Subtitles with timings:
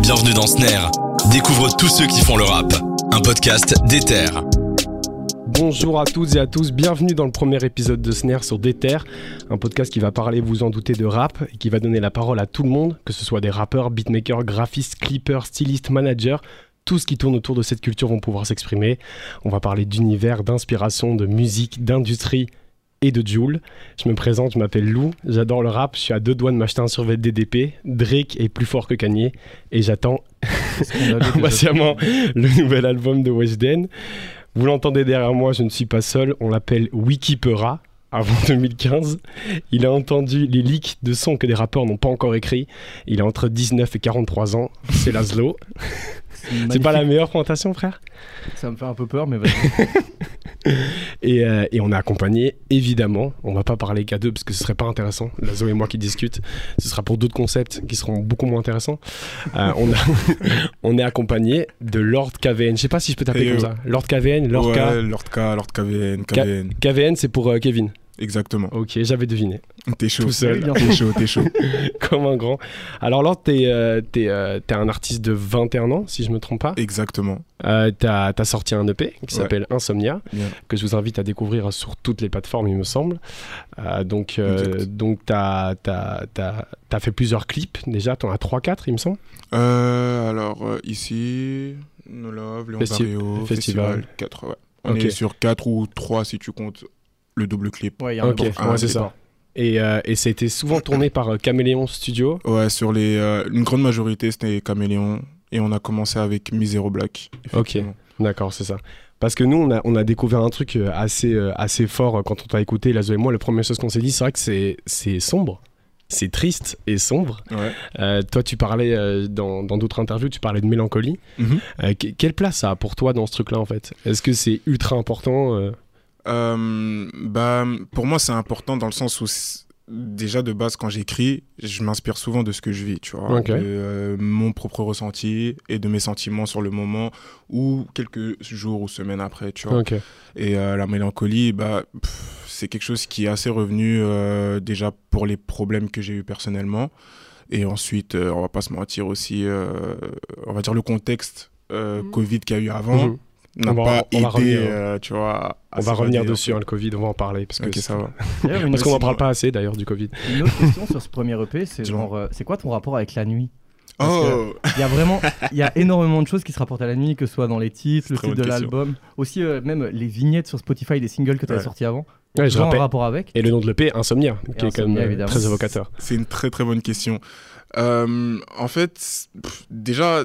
[0.00, 0.90] Bienvenue dans Snare.
[1.32, 2.72] Découvre tous ceux qui font le rap.
[3.12, 4.26] Un podcast d'Ether.
[5.48, 8.98] Bonjour à toutes et à tous, bienvenue dans le premier épisode de Snare sur Déter,
[9.50, 12.10] un podcast qui va parler, vous en doutez, de rap et qui va donner la
[12.10, 16.38] parole à tout le monde, que ce soit des rappeurs, beatmakers, graphistes, clippers, stylistes, managers.
[16.90, 18.98] Tout ce qui tourne autour de cette culture vont pouvoir s'exprimer.
[19.44, 22.48] On va parler d'univers, d'inspiration, de musique, d'industrie
[23.00, 23.60] et de Joule.
[24.02, 26.56] Je me présente, je m'appelle Lou, j'adore le rap, je suis à deux doigts de
[26.56, 27.74] m'acheter un survêt DDP.
[27.84, 29.30] Drake est plus fort que Kanye
[29.70, 30.24] et j'attends
[31.36, 33.86] impatiemment le nouvel album de Weshden.
[34.56, 37.80] Vous l'entendez derrière moi, je ne suis pas seul, on l'appelle Wikipera.
[38.12, 39.18] Avant 2015,
[39.70, 42.66] il a entendu les leaks de sons que des rappeurs n'ont pas encore écrits.
[43.06, 44.72] Il a entre 19 et 43 ans.
[44.90, 45.56] C'est Laszlo.
[46.70, 48.00] C'est pas la meilleure présentation, frère
[48.56, 49.88] Ça me fait un peu peur, mais vas-y.
[51.22, 53.32] et, euh, et on est accompagné, évidemment.
[53.42, 55.30] On va pas parler qu'à deux parce que ce serait pas intéressant.
[55.40, 56.40] Lazo et moi qui discutent.
[56.78, 58.98] Ce sera pour d'autres concepts qui seront beaucoup moins intéressants.
[59.56, 59.96] Euh, on, a
[60.82, 62.76] on est accompagné de Lord KVN.
[62.76, 63.74] Je sais pas si je peux t'appeler Et, comme euh, ça.
[63.84, 65.02] Lord KVN, Lord ouais, K.
[65.02, 66.68] Lord K, Lord KVN, K- KVN.
[66.80, 67.90] KVN, c'est pour euh, Kevin.
[68.20, 68.68] Exactement.
[68.72, 69.60] Ok, j'avais deviné.
[69.98, 70.24] T'es chaud.
[70.24, 70.72] Tout seul.
[70.74, 71.44] T'es chaud, t'es chaud.
[72.00, 72.58] Comme un grand.
[73.00, 76.74] Alors, Lord, t'es euh, euh, un artiste de 21 ans, si je me trompe pas.
[76.76, 77.38] Exactement.
[77.64, 79.42] Euh, t'as as sorti un EP qui Ouais.
[79.42, 80.46] s'appelle Insomnia, Bien.
[80.68, 83.20] que je vous invite à découvrir sur toutes les plateformes, il me semble.
[83.78, 88.98] Euh, donc, euh, donc t'as as, fait plusieurs clips déjà, t'en as 3-4, il me
[88.98, 89.16] semble.
[89.54, 91.74] Euh, alors, ici,
[92.08, 93.86] No Love, Léon Festi- Barrio, Festival.
[93.96, 94.54] Festival, 4, ouais.
[94.84, 96.84] On est sur 4 ou 3 si tu comptes
[97.34, 98.00] le double clip.
[98.02, 99.12] Ouais, il y a un Ok, gros- ouais, c'est ça.
[99.56, 102.38] Et, euh, et ça a été souvent tourné par euh, Caméléon Studio?
[102.44, 105.20] Ouais, sur les, euh, une grande majorité, c'était Caméléon.
[105.52, 107.30] Et on a commencé avec Misero Black.
[107.44, 107.94] effectivement.
[108.20, 108.76] D'accord, c'est ça.
[109.18, 112.42] Parce que nous, on a, on a découvert un truc assez, euh, assez fort quand
[112.42, 113.32] on t'a écouté, Lazo et moi.
[113.32, 115.60] La première chose qu'on s'est dit, c'est vrai que c'est c'est sombre.
[116.08, 117.42] C'est triste et sombre.
[117.50, 117.72] Ouais.
[117.98, 121.18] Euh, toi, tu parlais euh, dans dans d'autres interviews, tu parlais de mélancolie.
[121.40, 123.92] Euh, que- quelle place ça a pour toi dans ce truc-là, en fait?
[124.06, 125.56] Est-ce que c'est ultra important
[126.26, 129.26] euh, bah, pour moi, c'est important dans le sens où,
[129.88, 133.28] déjà de base, quand j'écris, je m'inspire souvent de ce que je vis, tu vois,
[133.58, 137.10] de euh, mon propre ressenti et de mes sentiments sur le moment
[137.48, 139.78] ou quelques jours ou semaines après, tu vois.
[140.36, 141.82] Et euh, la mélancolie, bah,
[142.46, 146.24] c'est quelque chose qui est assez revenu euh, déjà pour les problèmes que j'ai eu
[146.24, 146.90] personnellement.
[147.50, 149.96] Et ensuite, euh, on va pas se mentir aussi, euh,
[150.46, 153.18] on va dire le contexte euh, Covid qu'il y a eu avant Mhm.
[153.56, 154.58] N'a On va- pas on va aidé, revenir.
[154.62, 155.34] euh, tu vois.
[155.46, 157.46] à On va s'évader, revenir en dessus, hein, le Covid, on va en parler.
[157.46, 158.10] Parce, que Ok, ça va.
[158.44, 160.08] D'ailleurs, une, parce qu'on Aussi, en parle pas assez d'ailleurs du Covid.
[160.34, 162.00] une autre question sur ce premier EP, c'est Dis-moi.
[162.00, 163.50] genre, euh, c'est quoi ton rapport avec la nuit?
[163.98, 165.20] Parce Oh Il y a vraiment,
[165.52, 167.48] il y a énormément de choses qui se rapportent à la nuit, que ce soit
[167.48, 171.08] dans les titres, le titre de l'album, aussi euh, même les vignettes sur Spotify des
[171.08, 171.62] singles que tu as Ouais.
[171.62, 172.06] sortis avant.
[172.38, 172.78] Ouais, je rappelle.
[172.80, 173.30] rapport avec.
[173.34, 175.90] Et le nom de l'EP, Insomnia, qui est quand même très évocateur.
[175.98, 177.18] C'est une très très bonne question.
[177.76, 179.28] Euh, en fait,
[179.70, 180.24] déjà,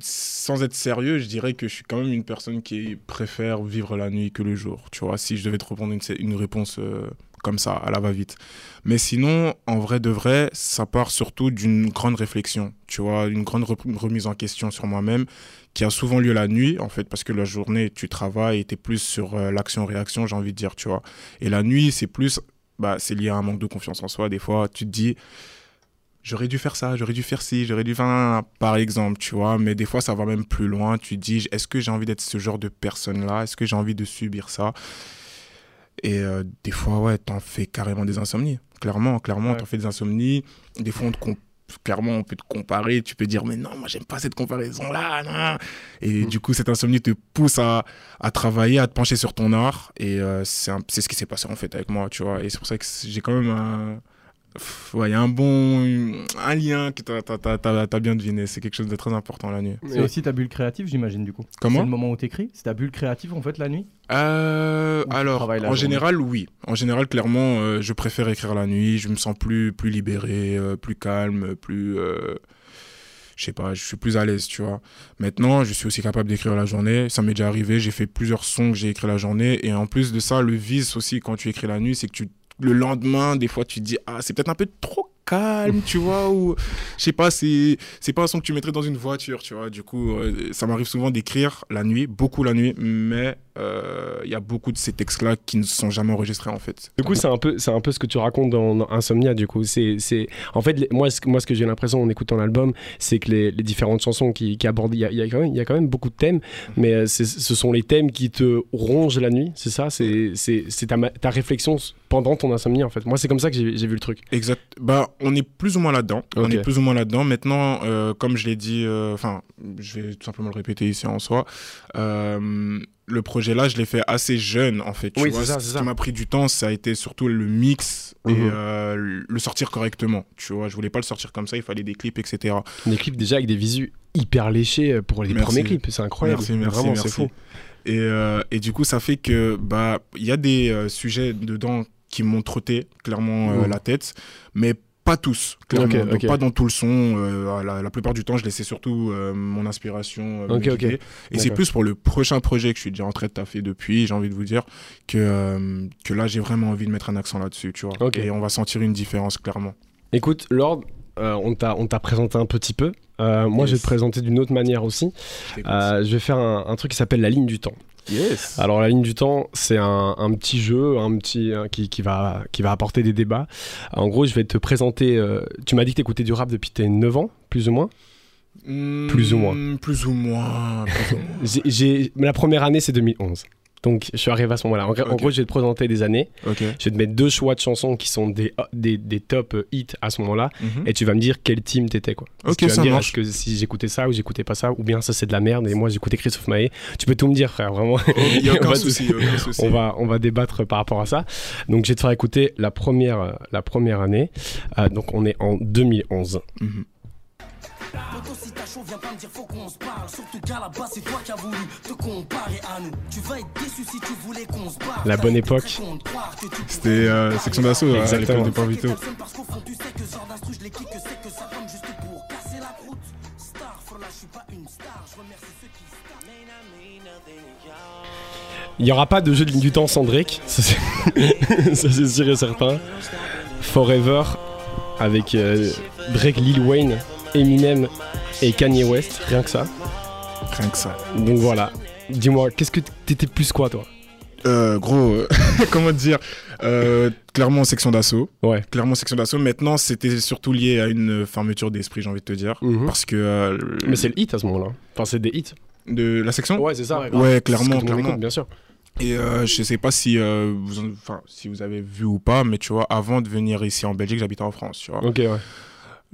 [0.00, 3.96] sans être sérieux, je dirais que je suis quand même une personne qui préfère vivre
[3.96, 4.88] la nuit que le jour.
[4.92, 7.08] Tu vois, si je devais te répondre une, réponse euh,
[7.42, 8.36] comme ça, à la va-vite.
[8.84, 12.72] Mais sinon, en vrai de vrai, ça part surtout d'une grande réflexion.
[12.86, 15.26] Tu vois, une grande re- remise en question sur moi-même
[15.74, 18.64] qui a souvent lieu la nuit, en fait, parce que la journée, tu travailles et
[18.64, 21.02] tu es plus sur euh, l'action-réaction, j'ai envie de dire, tu vois.
[21.40, 22.38] Et la nuit, c'est plus,
[22.78, 24.28] bah, c'est lié à un manque de confiance en soi.
[24.28, 25.16] Des fois, tu te dis,
[26.24, 29.58] j'aurais dû faire ça, j'aurais dû faire ci, j'aurais dû faire, par exemple, tu vois.
[29.58, 30.98] Mais des fois, ça va même plus loin.
[30.98, 33.44] Tu te dis, est-ce que j'ai envie d'être ce genre de personne-là?
[33.44, 34.72] Est-ce que j'ai envie de subir ça?
[36.02, 38.58] Et euh, des fois, ouais, t'en fais carrément des insomnies.
[38.80, 39.56] Clairement, clairement, Ouais.
[39.58, 40.44] t'en fais des insomnies.
[40.78, 41.18] Des fois, on te
[41.82, 43.00] clairement, on peut te comparer.
[43.02, 45.58] Tu peux dire, mais non, moi, j'aime pas cette comparaison-là.
[46.02, 46.28] Et Mm.
[46.28, 47.84] du coup, cette insomnie te pousse à,
[48.20, 49.92] à travailler, à te pencher sur ton art.
[49.98, 52.42] Et euh, c'est ce qui s'est passé, en fait, avec moi, tu vois.
[52.42, 54.00] Et c'est pour ça que j'ai quand même un...
[54.92, 56.14] Ouais, il y a un bon...
[56.38, 58.46] Un lien que t'as- bien deviné.
[58.46, 59.76] C'est quelque chose de très important la nuit.
[59.88, 61.44] C'est aussi ta bulle créative, j'imagine, du coup.
[61.60, 65.04] Comment C'est le moment où t'écris C'est ta bulle créative, en fait, la nuit Euh,
[65.10, 66.46] alors, en journée général, oui.
[66.66, 68.98] En général, clairement, euh, je préfère écrire la nuit.
[68.98, 71.98] Je me sens plus, plus libéré, euh, plus calme, plus.
[71.98, 72.34] euh,
[73.36, 74.80] je sais pas, je suis plus à l'aise, tu vois.
[75.18, 77.08] Maintenant, je suis aussi capable d'écrire la journée.
[77.08, 77.80] Ça m'est déjà arrivé.
[77.80, 79.66] J'ai fait plusieurs sons que j'ai écrit la journée.
[79.66, 82.12] Et en plus de ça, le vice aussi, quand tu écris la nuit, c'est que
[82.12, 82.28] tu,
[82.60, 86.30] le lendemain, des fois, tu dis, ah, c'est peut-être un peu trop calme, tu vois,
[86.30, 86.54] ou
[86.98, 87.78] je sais pas, c'est
[88.14, 89.70] pas un son que tu mettrais dans une voiture, tu vois.
[89.70, 94.30] Du coup, euh, ça m'arrive souvent d'écrire la nuit, beaucoup la nuit, mais euh, il
[94.30, 96.90] y a beaucoup de ces textes-là qui ne sont jamais enregistrés en fait.
[96.98, 99.32] Du coup, c'est un peu, c'est un peu ce que tu racontes dans, dans Insomnia.
[99.34, 99.96] Du coup, c'est,
[100.54, 103.18] en fait, les- moi, ce, que- moi, ce que j'ai l'impression en écoutant l'album, c'est
[103.18, 105.52] que les, les différentes chansons qui, qui abordent, il y a, y a quand même,
[105.52, 106.40] il y a quand même beaucoup de thèmes,
[106.76, 107.24] mais euh, ce
[107.54, 109.52] sont les thèmes qui te rongent la nuit.
[109.54, 110.32] C'est ça, c'est,
[110.88, 111.76] ta, ta réflexion
[112.08, 112.82] pendant ton insomnie.
[112.82, 114.18] En fait, moi, c'est comme ça que j'ai, j'ai vu le truc.
[114.32, 114.60] Exact.
[114.80, 116.22] Bah, on est plus ou moins là-dedans.
[116.36, 117.24] On est plus ou moins là-dedans.
[117.24, 119.42] Maintenant, euh, comme je l'ai dit, euh, enfin,
[119.78, 121.44] je vais tout simplement le répéter ici en soi.
[121.96, 125.10] euh, le projet là, je l'ai fait assez jeune en fait.
[125.10, 127.44] Tu Oui, vois, ça, ce qui m'a pris du temps, ça a été surtout le
[127.46, 128.50] mix et Mhm.
[128.50, 130.24] euh, le sortir correctement.
[130.36, 131.56] Tu vois, je voulais pas le sortir comme ça.
[131.58, 132.54] Il fallait des clips, etc.
[132.86, 135.44] Des clips déjà avec des visus hyper léchés pour les Merci.
[135.46, 135.86] premiers clips.
[135.90, 136.40] C'est incroyable.
[136.40, 137.02] Merci, merci, Vraiment, merci.
[137.08, 137.30] c'est fou.
[137.84, 141.34] Et, euh, et du coup, ça fait que bah il y a des euh, sujets
[141.34, 143.68] dedans qui m'ont trotté clairement Mhm.
[143.68, 144.14] la tête,
[144.54, 144.72] mais
[145.04, 145.88] pas tous, clairement.
[146.12, 146.86] Donc pas dans tout le son.
[146.88, 150.42] euh, la, la plupart du temps, je laissais surtout euh, mon inspiration.
[150.44, 150.46] euh.
[151.30, 153.60] Et c'est plus pour le prochain projet que je suis déjà en train de taffer
[153.62, 154.06] depuis.
[154.06, 154.62] J'ai envie de vous dire
[155.06, 157.94] que euh, que là, j'ai vraiment envie de mettre un accent là-dessus, tu vois.
[158.24, 159.74] Et on va sentir une différence clairement.
[160.12, 160.82] Écoute, Lord,
[161.18, 162.92] on t'a présenté un petit peu.
[163.20, 165.12] Euh, moi, je vais te présenter d'une autre manière aussi.
[165.66, 167.74] Euh, je vais faire un, un truc qui s'appelle la ligne du temps.
[168.10, 168.58] Yes.
[168.58, 172.02] Alors la ligne du temps, c'est un, un petit jeu, un petit euh, qui, qui
[172.02, 173.46] va qui va apporter des débats.
[173.92, 175.16] En gros, je vais te présenter.
[175.16, 177.90] euh, tu m'as dit que t'écoutais du rap depuis tes 9 ans, plus ou moins.
[178.64, 179.54] plus ou moins.
[179.54, 180.84] Hmm, Plus ou moins.
[180.84, 181.34] plus ou moins.
[181.42, 183.44] J'ai- J'ai mais la première année, c'est 2011.
[183.84, 184.88] Donc je suis arrivé à ce moment-là.
[184.88, 186.30] En, gros, je vais te présenter des années.
[186.46, 189.68] Je vais te mettre deux choix de chansons qui sont des des, des top euh,
[189.72, 190.50] hits à ce moment-là.
[190.60, 190.88] Mhm.
[190.88, 192.26] Et tu vas me dire quel team t'étais quoi.
[192.42, 194.42] Parce Ok, que tu vas ça me dire est-ce que si j'écoutais ça ou j'écoutais
[194.42, 196.70] pas ça ou bien ça c'est de la merde et moi j'écoutais Christophe Maé.
[196.98, 197.98] Tu peux tout me dire frère, vraiment.
[198.36, 199.12] Il y a On aucun va souci.
[199.14, 199.60] aucun souci.
[199.62, 201.24] on va on va débattre par rapport à ça.
[201.68, 204.30] Donc je vais te faire écouter la première euh, la première année.
[204.78, 206.40] Euh, donc on est en 2011.
[206.62, 206.84] Mhm.
[207.92, 208.43] Poto, si t'as chaud,
[208.94, 210.08] viens pas me dire faut qu'on se parle.
[210.08, 212.90] Surtout qu'à la base, c'est toi qui as voulu te comparer à nous.
[213.10, 215.02] Tu vas être déçu si tu voulais qu'on se parle.
[215.04, 215.80] La bonne époque.
[216.68, 218.44] C'était euh, section d'assaut hein, à Exactement.
[218.44, 218.88] l'époque de Pavito.
[219.18, 221.34] Parce qu'au fond, tu sais que ce genre d'instru, je les kick, que c'est que
[221.34, 222.98] ça tombe juste pour casser la croûte.
[223.36, 225.04] Star, for là, je suis pas une star.
[225.10, 225.84] Je remercie ceux qui
[228.80, 231.88] Il y aura pas de jeu de ligne du temps sans Drake, ça c'est ça,
[231.90, 232.78] c'est sûr et certain.
[233.60, 234.22] Forever
[234.98, 235.70] avec euh,
[236.12, 236.98] Drake, Lil Wayne,
[237.34, 237.88] Eminem
[238.46, 239.66] et Kanye West, rien que ça.
[240.58, 240.96] Rien que ça.
[241.16, 241.72] Donc voilà.
[242.10, 243.84] Dis-moi, qu'est-ce que t'étais plus quoi toi?
[244.46, 245.28] Euh, gros, euh,
[245.70, 246.18] comment te dire
[246.62, 248.28] Euh, Clairement section d'assaut.
[248.42, 248.62] Ouais.
[248.70, 249.38] Clairement section d'assaut.
[249.38, 252.58] Maintenant, c'était surtout lié à une fermeture d'esprit, j'ai envie de te dire.
[252.62, 252.84] Mhm.
[252.86, 253.16] Parce que.
[253.16, 254.72] euh, Mais c'est le hit à ce moment-là.
[254.94, 255.54] Enfin, c'est des hits.
[255.86, 256.60] de la section?
[256.62, 257.00] Ouais, c'est ça.
[257.00, 257.22] Ouais, grave.
[257.22, 258.08] Ouais, C'est ce que clairement, clairement.
[258.10, 258.46] écoute, bien sûr.
[259.00, 262.18] Et euh, je sais pas si, euh, vous, en- enfin, si vous avez vu ou
[262.20, 265.02] pas, mais tu vois, avant de venir ici en Belgique, j'habitais en France, tu vois.
[265.04, 265.28] Ok, ouais.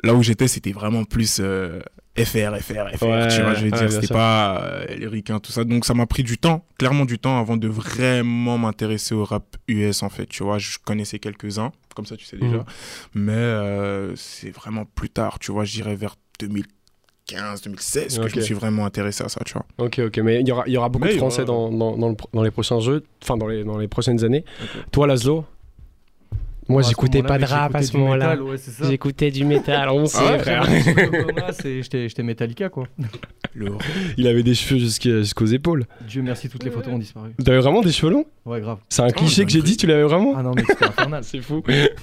[0.02, 1.80] Là où j'étais, c'était vraiment plus euh,
[2.16, 5.38] FR, FR, FR, Ouais, tu vois, je veux ouais, dire, c'était pas euh, les ricains,
[5.40, 5.64] tout ça.
[5.64, 9.56] Donc ça m'a pris du temps, clairement du temps, avant de vraiment m'intéresser au rap
[9.68, 10.58] US, en fait, tu vois?
[10.58, 12.56] Je connaissais quelques-uns, comme ça, tu sais déjà.
[12.58, 12.64] Mhm.
[13.14, 18.36] Mais euh, c'est vraiment plus tard, tu vois, je dirais vers 2015, 2016 que je
[18.36, 19.66] me suis vraiment intéressé à ça, tu vois?
[19.78, 20.18] Ok, ok.
[20.18, 22.14] Mais il y aura, y aura beaucoup Mais de aura- Français dans, dans, dans, le
[22.16, 24.44] pro- dans les prochains jeux, enfin dans les, dans les prochaines années.
[24.92, 25.44] Toi, Laszlo
[26.70, 28.36] Moi, j'écoutais pas de rap à ce moment-là.
[28.36, 28.56] ouais.
[28.88, 30.66] J'écoutais du métal, on sait, ouais, frère.
[31.62, 32.84] J'étais Metallica quoi.
[34.16, 35.86] Il avait des cheveux jusqu'aux épaules.
[36.06, 37.30] Dieu merci, toutes les photos ont disparu.
[37.44, 38.24] T'avais vraiment des cheveux longs?
[38.46, 38.78] Ouais, grave.
[38.88, 40.34] C'est un cliché Oh, que j'ai dit, tu l'avais vraiment?
[40.36, 41.24] Ah non, mais c'était infernal.
[41.30, 41.62] C'est fou.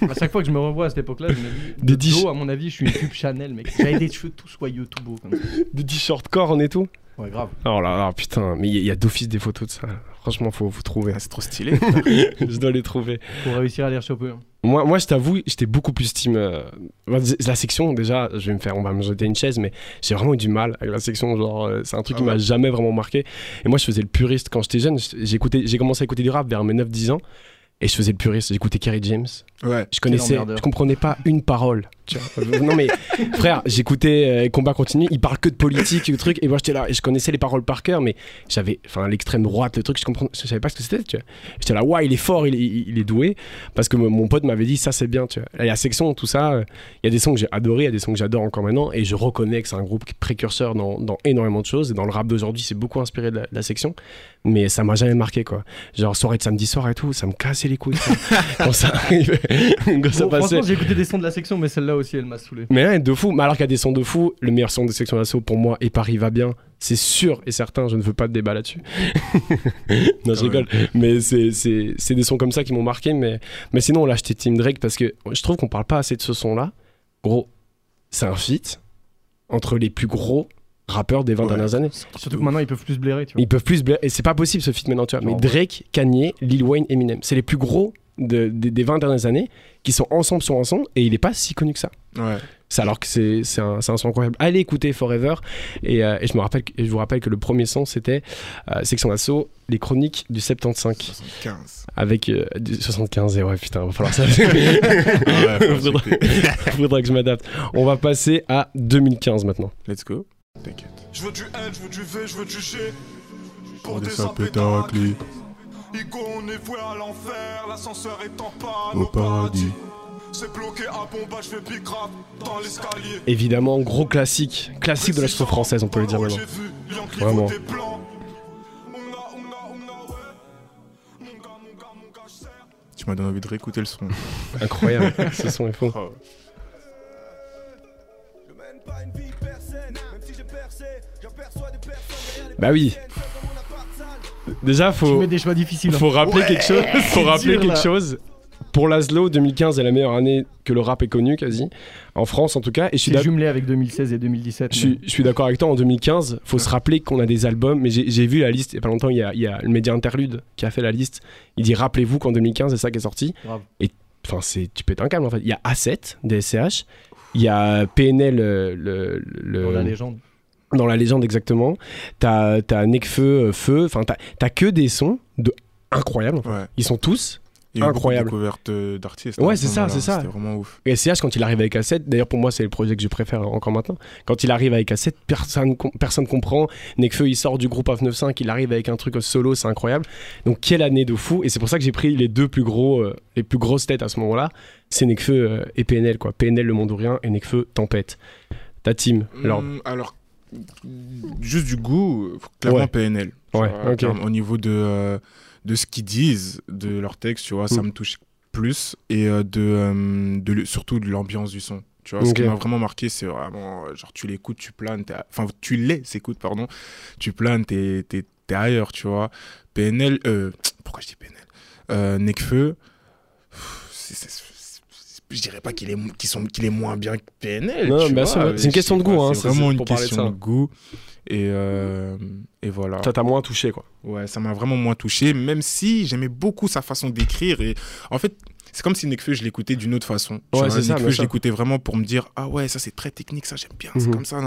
[0.09, 1.83] À chaque fois que je me revois à cette époque-là, je me dis.
[1.83, 3.71] Des de dos, à mon avis, je suis une pub Chanel, mec.
[3.77, 5.37] J'avais des cheveux tout soyeux, tout beaux comme ça.
[5.73, 6.87] Des t-shirts cornes et tout.
[7.17, 7.49] Ouais, grave.
[7.65, 9.73] Oh là là, putain, mais il y, a- il y a d'office des photos de
[9.73, 9.87] ça.
[10.21, 11.13] Franchement, faut vous trouver.
[11.15, 11.73] Ah, c'est trop stylé.
[12.39, 13.19] Je dois les trouver.
[13.43, 14.29] Pour réussir à les rechoper.
[14.29, 14.39] hein.
[14.63, 16.35] Moi, moi je t'avoue, j'étais beaucoup plus team.
[16.35, 16.63] euh,
[17.07, 20.13] La section, déjà, je vais me faire, on va me jeter une chaise, mais j'ai
[20.15, 21.37] vraiment eu du mal avec la section.
[21.37, 23.23] Genre, euh, c'est un truc Ah qui m'a jamais vraiment marqué.
[23.63, 24.97] Et moi, je faisais le puriste quand j'étais jeune.
[25.21, 27.19] J'écoutais, j'ai commencé à écouter du rap vers mes 9-10 ans.
[27.79, 28.51] Et je faisais le puriste.
[28.51, 29.27] J'écoutais Kerry James.
[29.63, 29.85] ouais.
[29.93, 31.87] Je connaissais, je comprenais pas une parole.
[32.07, 32.59] Tu vois.
[32.61, 32.87] non mais
[33.33, 36.57] frère, j'écoutais euh, Combat continu, il parle que de politique et de trucs, et moi
[36.57, 38.15] j'étais là, et je connaissais les paroles par cœur, mais
[38.47, 41.03] j'avais, enfin l'extrême droite, le truc, je comprenais, je savais pas ce que c'était.
[41.03, 41.25] Tu vois.
[41.59, 43.35] J'étais là, ouais, il est fort, il est, il est doué,
[43.75, 45.27] parce que mon- mon pote m'avait dit ça c'est bien.
[45.27, 45.49] Tu vois.
[45.61, 46.63] Et la section, tout ça, euh,
[47.03, 48.41] il y a des sons que j'ai adorés, il y a des sons que j'adore
[48.41, 51.59] encore maintenant, et je reconnais que c'est un groupe qui est précurseur dans, dans énormément
[51.59, 53.93] de choses, et dans le rap d'aujourd'hui, c'est beaucoup inspiré de la, de la section,
[54.45, 55.65] mais ça m'a jamais marqué quoi.
[55.93, 57.95] Genre soirée de samedi soir et tout, ça me cassait les couilles.
[58.57, 59.39] quand ça arrivait,
[59.85, 60.47] quand ça Bon, passait.
[60.47, 62.65] franchement, j'ai écouté des sons de la section, mais celle-là aussi, elle m'a saoulé.
[62.69, 63.31] Mais ouais, de fou.
[63.31, 65.41] Mais alors qu'il y a des sons de fou, le meilleur son de section d'assaut
[65.41, 66.51] pour moi et Paris va bien.
[66.79, 68.81] C'est sûr et certain, je ne veux pas de débat là-dessus.
[69.49, 69.55] non,
[69.89, 70.39] je Ah ouais.
[70.41, 70.65] rigole.
[70.93, 73.13] Mais c'est- c'est c'est des sons comme ça qui m'ont marqué.
[73.13, 73.39] Mais,
[73.73, 76.15] mais sinon, on l'a acheté Team Drake parce que je trouve qu'on parle pas assez
[76.15, 76.73] de ce son-là.
[77.23, 77.49] Gros,
[78.11, 78.79] c'est un feat
[79.49, 80.47] entre les plus gros
[80.87, 81.49] rappeurs des 20 Ouais.
[81.49, 81.89] dernières années.
[82.15, 83.41] Surtout que maintenant, ils peuvent plus blairer, tu vois.
[83.41, 85.25] Ils peuvent plus se bla- et c'est pas possible ce feat maintenant, tu vois.
[85.25, 85.35] Mais.
[85.35, 89.49] Drake, Kanye, Lil Wayne, Eminem, c'est les plus gros de- des- des 20 dernières années
[89.83, 91.91] qui sont ensemble sur ensemble et il est pas si connu que ça.
[92.17, 92.37] Ouais.
[92.69, 94.35] C'est alors que c'est c'est un, c'est un son incroyable.
[94.39, 95.35] Allez écouter Forever
[95.83, 98.23] et, euh, et je me rappelle et je vous rappelle que le premier son c'était
[98.75, 101.85] euh, Section d'assaut, les chroniques du 75 75.
[101.95, 104.23] avec euh, du 75 et ouais putain va falloir ça.
[104.25, 104.79] Respecter.
[106.71, 107.45] faudrait que je m'adapte.
[107.73, 109.71] On va passer à 2015 maintenant.
[109.87, 110.25] Let's go.
[110.63, 111.07] T'inquiète.
[111.13, 112.93] Je veux du N, je veux du V, je veux du G.
[113.83, 114.97] Pour des pétacle
[115.93, 117.65] Igo, on est voué à l'enfer.
[117.67, 119.67] L'ascenseur est en panne au paradis.
[119.67, 119.73] paradis.
[120.33, 122.11] C'est bloqué à Bomba, je fais pick rap
[122.43, 123.21] dans l'escalier.
[123.27, 126.37] Évidemment, gros classique, classique de la chanson française, on peut le dire maintenant.
[127.17, 127.45] Vraiment.
[127.45, 128.01] Vraiment.
[132.95, 134.07] Tu m'as donné envie de réécouter le son.
[134.59, 135.91] Incroyable, ce son est fou.
[135.95, 136.11] Oh.
[142.59, 142.95] Bah oui.
[144.63, 145.91] Déjà, Tu faut, mets des choix difficiles.
[145.93, 145.97] hein.
[145.97, 146.83] faut rappeler quelque chose.
[147.09, 147.81] Faut rappeler dur, quelque là.
[147.81, 148.17] chose.
[148.71, 151.69] Pour Laszlo, 2015 est la meilleure année que le rap est connu, quasi.
[152.15, 152.89] En France, en tout cas.
[152.91, 154.73] Et je suis jumelé avec 2016 et 2017.
[154.75, 157.89] je suis, d'accord avec toi, en 2015, faut se rappeler qu'on a des albums, mais
[157.89, 159.59] j'ai vu la liste il y a pas longtemps, il y a, il y a
[159.61, 161.21] le média Interlude qui a fait la liste.
[161.57, 163.33] Il dit rappelez-vous qu'en 2015, c'est ça qui est sorti.
[163.45, 163.61] Grave.
[164.25, 165.39] Enfin, c'est tu pètes un câble en fait.
[165.41, 166.85] Il y a A7 des SCH,
[167.33, 170.17] il y a PNL, euh, le, le- Dans la légende.
[170.73, 171.77] Dans la légende exactement.
[172.19, 175.53] T'as as Nekfeu, euh, Feu, enfin t'as que des sons de
[175.91, 176.39] incroyables.
[176.39, 176.65] Ouais.
[176.77, 177.41] Ils sont tous.
[177.75, 178.29] Il y a eu beaucoup de Incroyable.
[178.29, 179.39] découvertes euh, d'artistes.
[179.39, 180.15] Ouais, ce c'est ça, c'est ça.
[180.15, 180.81] C'était vraiment ouf.
[180.85, 183.07] Et SCH quand il arrive avec A7, d'ailleurs pour moi c'est le projet que je
[183.07, 183.97] préfère encore maintenant.
[184.25, 186.67] Quand il arrive avec A7, personne personne comprend.
[186.97, 190.05] Nekfeu il sort du groupe A95, il arrive avec un truc solo, c'est incroyable.
[190.45, 192.63] Donc quelle année de fou et c'est pour ça que j'ai pris les deux plus
[192.63, 194.49] gros euh, les plus grosses têtes à ce moment-là,
[194.89, 196.31] c'est Nekfeu euh, et PNL quoi.
[196.33, 198.17] PNL le monde ou rien et Nekfeu Tempête.
[198.81, 199.27] Ta team.
[199.43, 200.15] Alors Hum, alors,
[201.41, 202.87] juste du goût, clairement Ouais.
[202.87, 203.31] PNL.
[203.53, 203.69] Ouais,
[204.05, 205.19] vois, Au niveau de, euh,
[205.65, 207.87] de ce qu'ils disent, de leur texte, tu vois, ça Mm.
[207.87, 208.17] me touche
[208.51, 208.95] plus.
[209.09, 211.83] Et euh, de, euh, de, surtout de l'ambiance du son.
[212.03, 215.45] Tu vois, ce qui m'a vraiment marqué, c'est vraiment, genre, tu l'écoutes, tu planes, enfin,
[215.59, 216.67] tu les écoutes, pardon,
[217.19, 218.05] tu planes, t'es
[218.49, 219.29] ailleurs, tu vois.
[219.73, 220.17] PNL,
[220.85, 221.35] pourquoi je dis PNL
[223.91, 224.43] c'est- c'est-
[225.29, 227.87] je dirais pas qu'il est, qu'ils sont- qu'il est moins bien que PNL.
[227.89, 229.77] Non, tu bien vois, sûr, mais c'est une question de goût, hein, C'est vraiment une
[229.77, 230.69] de question de goût.
[231.29, 232.15] Et, euh,
[232.61, 233.01] et voilà.
[233.03, 233.83] ça t'a moins touché quoi.
[234.03, 237.59] Ouais, ça m'a vraiment moins touché, même si j'aimais beaucoup sa façon d'écrire.
[237.59, 237.75] Et
[238.11, 238.33] en fait,
[238.71, 240.35] c'est comme si Nekfeu, je l'écoutais d'une autre façon.
[240.53, 243.11] Ouais, c'est ça, Nekfeu, je l'écoutais vraiment pour me dire Ah ouais, ça c'est très
[243.11, 244.13] technique, ça j'aime bien, c'est Mhm.
[244.13, 244.39] comme ça.